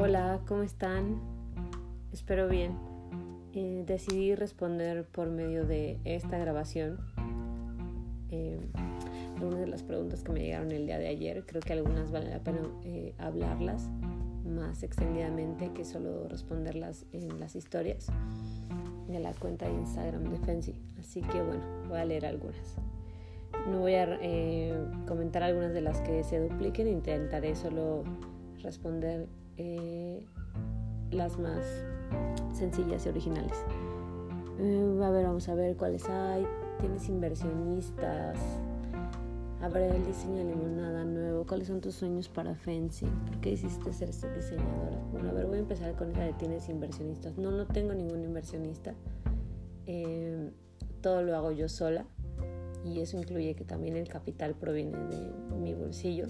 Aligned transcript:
Hola, 0.00 0.38
¿cómo 0.46 0.62
están? 0.62 1.18
Espero 2.12 2.48
bien. 2.48 2.78
Eh, 3.52 3.82
decidí 3.84 4.36
responder 4.36 5.04
por 5.04 5.28
medio 5.28 5.66
de 5.66 5.98
esta 6.04 6.38
grabación 6.38 7.00
eh, 8.30 8.60
algunas 9.34 9.58
de 9.58 9.66
las 9.66 9.82
preguntas 9.82 10.22
que 10.22 10.30
me 10.30 10.38
llegaron 10.38 10.70
el 10.70 10.86
día 10.86 10.98
de 10.98 11.08
ayer. 11.08 11.44
Creo 11.44 11.60
que 11.60 11.72
algunas 11.72 12.12
vale 12.12 12.30
la 12.30 12.38
pena 12.38 12.60
eh, 12.84 13.12
hablarlas 13.18 13.90
más 14.44 14.84
extendidamente 14.84 15.72
que 15.72 15.84
solo 15.84 16.28
responderlas 16.28 17.04
en 17.12 17.40
las 17.40 17.56
historias 17.56 18.06
de 19.08 19.18
la 19.18 19.32
cuenta 19.32 19.66
de 19.66 19.72
Instagram 19.72 20.30
de 20.30 20.38
Fancy. 20.38 20.76
Así 21.00 21.22
que 21.22 21.42
bueno, 21.42 21.64
voy 21.88 21.98
a 21.98 22.04
leer 22.04 22.24
algunas. 22.24 22.76
No 23.68 23.80
voy 23.80 23.96
a 23.96 24.16
comentar 25.08 25.42
algunas 25.42 25.72
de 25.72 25.80
las 25.80 26.00
que 26.02 26.22
se 26.22 26.38
dupliquen, 26.38 26.86
intentaré 26.86 27.56
solo 27.56 28.04
responder 28.62 29.26
eh, 29.58 30.24
las 31.10 31.38
más 31.38 31.64
sencillas 32.52 33.04
y 33.06 33.08
originales. 33.08 33.64
Eh, 34.58 35.00
a 35.02 35.10
ver, 35.10 35.26
vamos 35.26 35.48
a 35.48 35.54
ver 35.54 35.76
cuáles 35.76 36.08
hay. 36.08 36.46
Tienes 36.80 37.08
inversionistas. 37.08 38.38
Habrá 39.60 39.86
el 39.86 40.06
diseño 40.06 40.36
de 40.36 40.44
limonada 40.44 41.04
nuevo. 41.04 41.44
¿Cuáles 41.46 41.68
son 41.68 41.80
tus 41.80 41.94
sueños 41.94 42.28
para 42.28 42.54
Fancy? 42.54 43.06
¿Por 43.26 43.40
qué 43.40 43.50
hiciste 43.50 43.92
ser 43.92 44.08
diseñadora? 44.08 44.98
Bueno, 45.12 45.30
a 45.30 45.32
ver, 45.32 45.46
voy 45.46 45.56
a 45.56 45.60
empezar 45.60 45.94
con 45.96 46.10
esa 46.10 46.22
de 46.22 46.32
tienes 46.34 46.68
inversionistas. 46.68 47.36
No, 47.36 47.50
no 47.50 47.66
tengo 47.66 47.92
ningún 47.94 48.22
inversionista. 48.22 48.94
Eh, 49.86 50.50
todo 51.00 51.22
lo 51.22 51.34
hago 51.36 51.50
yo 51.50 51.68
sola 51.68 52.06
y 52.84 53.00
eso 53.00 53.16
incluye 53.16 53.54
que 53.54 53.64
también 53.64 53.96
el 53.96 54.08
capital 54.08 54.54
proviene 54.54 54.96
de 54.96 55.32
mi 55.60 55.74
bolsillo. 55.74 56.26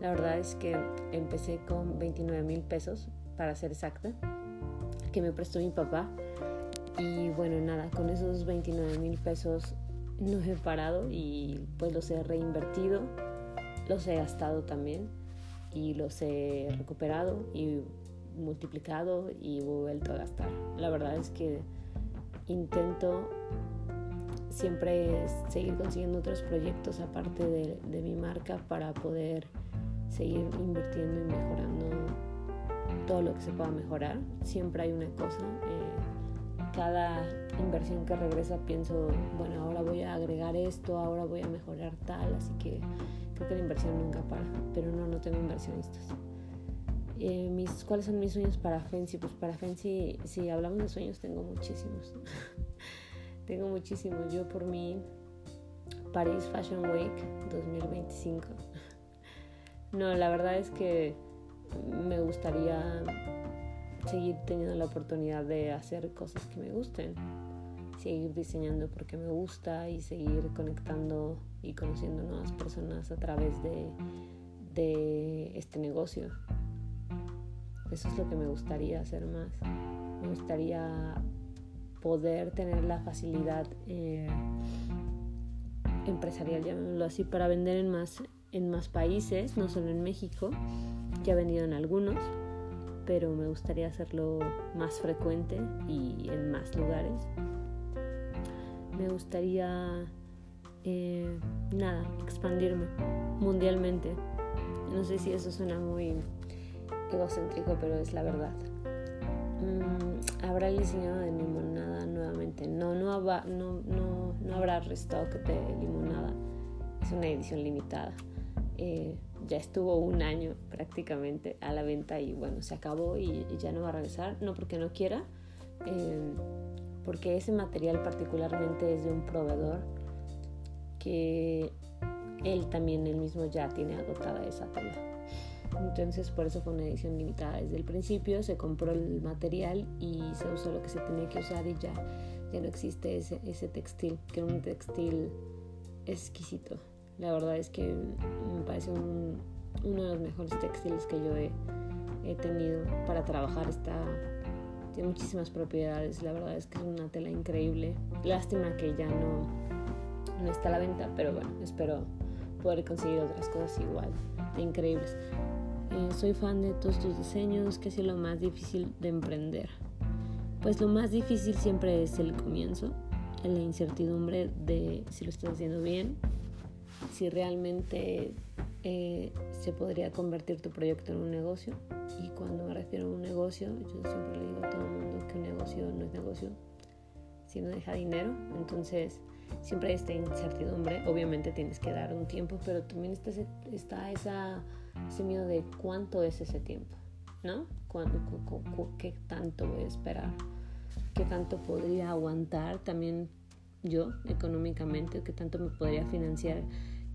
La 0.00 0.10
verdad 0.10 0.38
es 0.38 0.54
que 0.56 0.76
empecé 1.12 1.58
con 1.66 1.98
29 1.98 2.42
mil 2.42 2.60
pesos, 2.62 3.08
para 3.36 3.54
ser 3.54 3.72
exacta, 3.72 4.12
que 5.12 5.22
me 5.22 5.32
prestó 5.32 5.58
mi 5.58 5.70
papá. 5.70 6.08
Y 6.98 7.30
bueno, 7.30 7.60
nada, 7.60 7.90
con 7.90 8.08
esos 8.10 8.44
29 8.46 8.98
mil 8.98 9.18
pesos 9.18 9.74
no 10.18 10.38
he 10.42 10.56
parado 10.56 11.08
y 11.10 11.60
pues 11.78 11.92
los 11.92 12.10
he 12.10 12.22
reinvertido, 12.22 13.02
los 13.88 14.06
he 14.06 14.16
gastado 14.16 14.62
también 14.62 15.08
y 15.72 15.94
los 15.94 16.20
he 16.22 16.68
recuperado 16.78 17.44
y 17.52 17.82
multiplicado 18.36 19.30
y 19.40 19.60
vuelto 19.60 20.12
a 20.12 20.16
gastar. 20.16 20.48
La 20.78 20.90
verdad 20.90 21.16
es 21.16 21.30
que 21.30 21.60
intento 22.46 23.28
siempre 24.50 25.26
seguir 25.48 25.76
consiguiendo 25.76 26.18
otros 26.18 26.42
proyectos 26.42 27.00
aparte 27.00 27.46
de, 27.46 27.78
de, 27.88 28.00
mi 28.00 28.14
marca 28.14 28.56
para 28.68 28.94
poder 28.94 29.46
seguir 30.16 30.48
invirtiendo 30.58 31.20
y 31.20 31.24
mejorando 31.24 31.86
todo 33.06 33.22
lo 33.22 33.34
que 33.34 33.40
se 33.40 33.52
pueda 33.52 33.70
mejorar. 33.70 34.18
Siempre 34.42 34.84
hay 34.84 34.92
una 34.92 35.08
cosa. 35.10 35.40
Eh, 35.40 36.72
cada 36.74 37.24
inversión 37.58 38.04
que 38.04 38.16
regresa 38.16 38.58
pienso, 38.66 39.08
bueno, 39.38 39.62
ahora 39.62 39.82
voy 39.82 40.02
a 40.02 40.14
agregar 40.14 40.56
esto, 40.56 40.98
ahora 40.98 41.24
voy 41.24 41.42
a 41.42 41.48
mejorar 41.48 41.94
tal, 42.04 42.34
así 42.34 42.52
que 42.58 42.80
creo 43.34 43.48
que 43.48 43.54
la 43.54 43.60
inversión 43.62 43.96
nunca 43.98 44.20
para, 44.22 44.42
pero 44.74 44.92
no, 44.92 45.06
no 45.06 45.20
tengo 45.20 45.38
inversionistas. 45.38 46.08
Eh, 47.18 47.48
mis, 47.50 47.84
¿Cuáles 47.84 48.06
son 48.06 48.18
mis 48.18 48.32
sueños 48.32 48.58
para 48.58 48.80
Fancy? 48.80 49.16
Pues 49.16 49.32
para 49.32 49.54
Fancy, 49.54 50.18
si 50.24 50.50
hablamos 50.50 50.78
de 50.78 50.88
sueños, 50.88 51.18
tengo 51.18 51.42
muchísimos. 51.42 52.14
tengo 53.46 53.68
muchísimos. 53.68 54.32
Yo 54.32 54.46
por 54.48 54.64
mi 54.66 55.00
Paris 56.12 56.44
Fashion 56.52 56.80
Week 56.90 57.12
2025. 57.50 58.48
No, 59.92 60.14
la 60.14 60.28
verdad 60.28 60.56
es 60.56 60.70
que 60.70 61.14
me 61.90 62.20
gustaría 62.20 63.02
seguir 64.06 64.36
teniendo 64.46 64.74
la 64.74 64.84
oportunidad 64.84 65.44
de 65.44 65.72
hacer 65.72 66.12
cosas 66.14 66.46
que 66.46 66.60
me 66.60 66.70
gusten. 66.70 67.14
Seguir 67.98 68.34
diseñando 68.34 68.88
porque 68.88 69.16
me 69.16 69.28
gusta 69.28 69.88
y 69.88 70.00
seguir 70.00 70.50
conectando 70.54 71.38
y 71.62 71.72
conociendo 71.72 72.22
nuevas 72.22 72.52
personas 72.52 73.10
a 73.10 73.16
través 73.16 73.62
de, 73.62 73.90
de 74.74 75.58
este 75.58 75.78
negocio. 75.78 76.30
Eso 77.90 78.08
es 78.08 78.18
lo 78.18 78.28
que 78.28 78.36
me 78.36 78.46
gustaría 78.46 79.00
hacer 79.00 79.24
más. 79.26 79.50
Me 80.20 80.28
gustaría 80.28 81.14
poder 82.00 82.50
tener 82.52 82.84
la 82.84 83.00
facilidad 83.00 83.66
eh, 83.88 84.28
empresarial, 86.06 86.62
llamémoslo 86.62 87.04
así, 87.04 87.24
para 87.24 87.48
vender 87.48 87.78
en 87.78 87.90
más, 87.90 88.22
en 88.56 88.70
más 88.70 88.88
países, 88.88 89.56
no 89.56 89.68
solo 89.68 89.88
en 89.88 90.02
México. 90.02 90.50
Ya 91.24 91.32
he 91.32 91.36
vendido 91.36 91.64
en 91.64 91.72
algunos, 91.72 92.16
pero 93.04 93.30
me 93.34 93.46
gustaría 93.46 93.86
hacerlo 93.86 94.38
más 94.74 95.00
frecuente 95.00 95.60
y 95.88 96.28
en 96.30 96.50
más 96.50 96.74
lugares. 96.74 97.22
Me 98.98 99.08
gustaría, 99.08 100.06
eh, 100.84 101.38
nada, 101.74 102.02
expandirme 102.22 102.86
mundialmente. 103.40 104.14
No 104.92 105.04
sé 105.04 105.18
si 105.18 105.32
eso 105.32 105.50
suena 105.50 105.78
muy 105.78 106.14
egocéntrico, 107.12 107.76
pero 107.80 107.96
es 107.96 108.12
la 108.12 108.22
verdad. 108.22 108.52
Mm, 109.60 110.44
¿Habrá 110.46 110.68
el 110.68 110.78
diseñado 110.78 111.18
de 111.18 111.32
limonada 111.32 112.06
nuevamente? 112.06 112.66
No, 112.66 112.94
no, 112.94 113.20
no, 113.20 113.80
no, 113.82 114.34
no 114.40 114.54
habrá 114.54 114.80
restock 114.80 115.28
de 115.28 115.76
limonada. 115.80 116.32
Es 117.02 117.12
una 117.12 117.26
edición 117.26 117.62
limitada. 117.62 118.12
Eh, 118.78 119.14
ya 119.48 119.56
estuvo 119.56 119.96
un 119.96 120.22
año 120.22 120.54
prácticamente 120.70 121.56
a 121.60 121.72
la 121.72 121.82
venta 121.82 122.20
y 122.20 122.34
bueno, 122.34 122.62
se 122.62 122.74
acabó 122.74 123.16
y, 123.16 123.46
y 123.50 123.56
ya 123.58 123.72
no 123.72 123.82
va 123.82 123.90
a 123.90 123.92
regresar. 123.92 124.36
No 124.40 124.54
porque 124.54 124.78
no 124.78 124.92
quiera, 124.92 125.24
eh, 125.86 126.32
porque 127.04 127.36
ese 127.36 127.52
material 127.52 128.02
particularmente 128.02 128.94
es 128.94 129.04
de 129.04 129.12
un 129.12 129.24
proveedor 129.24 129.80
que 130.98 131.70
él 132.44 132.66
también, 132.68 133.06
él 133.06 133.16
mismo 133.16 133.46
ya 133.46 133.68
tiene 133.68 133.96
agotada 133.96 134.44
esa 134.46 134.66
tela. 134.72 134.94
Entonces 135.78 136.30
por 136.30 136.46
eso 136.46 136.62
fue 136.62 136.72
una 136.72 136.84
edición 136.84 137.18
limitada 137.18 137.60
desde 137.60 137.76
el 137.76 137.84
principio, 137.84 138.42
se 138.42 138.56
compró 138.56 138.92
el 138.92 139.20
material 139.20 139.86
y 140.00 140.22
se 140.34 140.48
usó 140.48 140.72
lo 140.72 140.82
que 140.82 140.88
se 140.88 141.00
tenía 141.00 141.28
que 141.28 141.40
usar 141.40 141.66
y 141.66 141.74
ya, 141.74 141.92
ya 142.52 142.60
no 142.60 142.68
existe 142.68 143.16
ese, 143.16 143.40
ese 143.44 143.68
textil, 143.68 144.18
que 144.32 144.40
era 144.40 144.52
un 144.52 144.62
textil 144.62 145.30
exquisito. 146.06 146.78
La 147.18 147.32
verdad 147.32 147.56
es 147.56 147.70
que 147.70 147.82
me 147.82 148.62
parece 148.66 148.90
un, 148.90 149.38
uno 149.84 150.02
de 150.02 150.08
los 150.10 150.20
mejores 150.20 150.58
textiles 150.58 151.06
que 151.06 151.16
yo 151.16 151.36
he, 151.36 151.50
he 152.24 152.34
tenido 152.34 152.84
para 153.06 153.24
trabajar. 153.24 153.68
Está, 153.68 153.96
tiene 154.94 155.08
muchísimas 155.08 155.50
propiedades, 155.50 156.22
la 156.22 156.32
verdad 156.32 156.56
es 156.56 156.66
que 156.66 156.78
es 156.78 156.84
una 156.84 157.08
tela 157.08 157.30
increíble. 157.30 157.94
Lástima 158.24 158.76
que 158.76 158.94
ya 158.96 159.06
no, 159.06 159.46
no 160.42 160.50
está 160.50 160.68
a 160.68 160.72
la 160.72 160.78
venta, 160.78 161.10
pero 161.16 161.32
bueno, 161.32 161.50
espero 161.62 162.04
poder 162.62 162.84
conseguir 162.84 163.20
otras 163.20 163.48
cosas 163.48 163.80
igual 163.80 164.10
de 164.56 164.62
increíbles. 164.62 165.16
Eh, 165.92 166.08
soy 166.14 166.34
fan 166.34 166.62
de 166.62 166.72
todos 166.74 166.98
tus 166.98 167.16
diseños. 167.16 167.78
¿Qué 167.78 167.88
es 167.88 167.98
lo 167.98 168.16
más 168.16 168.40
difícil 168.40 168.92
de 169.00 169.08
emprender? 169.08 169.70
Pues 170.60 170.80
lo 170.80 170.88
más 170.88 171.10
difícil 171.12 171.54
siempre 171.54 172.02
es 172.02 172.18
el 172.18 172.34
comienzo, 172.34 172.90
la 173.44 173.60
incertidumbre 173.60 174.50
de 174.66 175.04
si 175.10 175.24
lo 175.24 175.30
estás 175.30 175.50
haciendo 175.50 175.80
bien, 175.80 176.16
si 177.12 177.28
realmente 177.28 178.32
eh, 178.82 179.32
se 179.60 179.72
podría 179.72 180.12
convertir 180.12 180.60
tu 180.60 180.70
proyecto 180.70 181.12
en 181.12 181.18
un 181.18 181.30
negocio. 181.30 181.74
Y 182.22 182.28
cuando 182.30 182.64
me 182.64 182.74
refiero 182.74 183.06
a 183.06 183.10
un 183.10 183.22
negocio, 183.22 183.68
yo 183.68 184.10
siempre 184.10 184.38
le 184.38 184.46
digo 184.46 184.64
a 184.64 184.70
todo 184.70 184.82
el 184.82 184.90
mundo 184.90 185.26
que 185.28 185.34
un 185.34 185.42
negocio 185.42 185.92
no 185.92 186.04
es 186.04 186.12
negocio 186.12 186.50
si 187.46 187.60
no 187.60 187.68
deja 187.68 187.94
dinero. 187.94 188.34
Entonces, 188.56 189.20
siempre 189.60 189.90
hay 189.90 189.94
esta 189.94 190.12
incertidumbre. 190.12 191.06
Obviamente 191.06 191.52
tienes 191.52 191.78
que 191.78 191.92
dar 191.92 192.12
un 192.12 192.26
tiempo, 192.26 192.58
pero 192.64 192.82
también 192.82 193.12
está, 193.12 193.30
está 193.72 194.10
esa 194.10 194.62
ese 195.08 195.22
miedo 195.22 195.46
de 195.46 195.62
cuánto 195.80 196.22
es 196.22 196.40
ese 196.40 196.60
tiempo, 196.60 196.96
¿no? 197.42 197.66
¿Cuánto, 197.88 198.18
¿Qué 198.98 199.14
tanto 199.26 199.66
voy 199.66 199.84
a 199.84 199.86
esperar? 199.86 200.30
¿Qué 201.14 201.24
tanto 201.24 201.62
podría 201.62 202.10
aguantar 202.10 202.78
también 202.80 203.28
yo 203.82 204.12
económicamente? 204.26 205.22
¿Qué 205.22 205.32
tanto 205.32 205.58
me 205.58 205.70
podría 205.70 206.04
financiar 206.06 206.62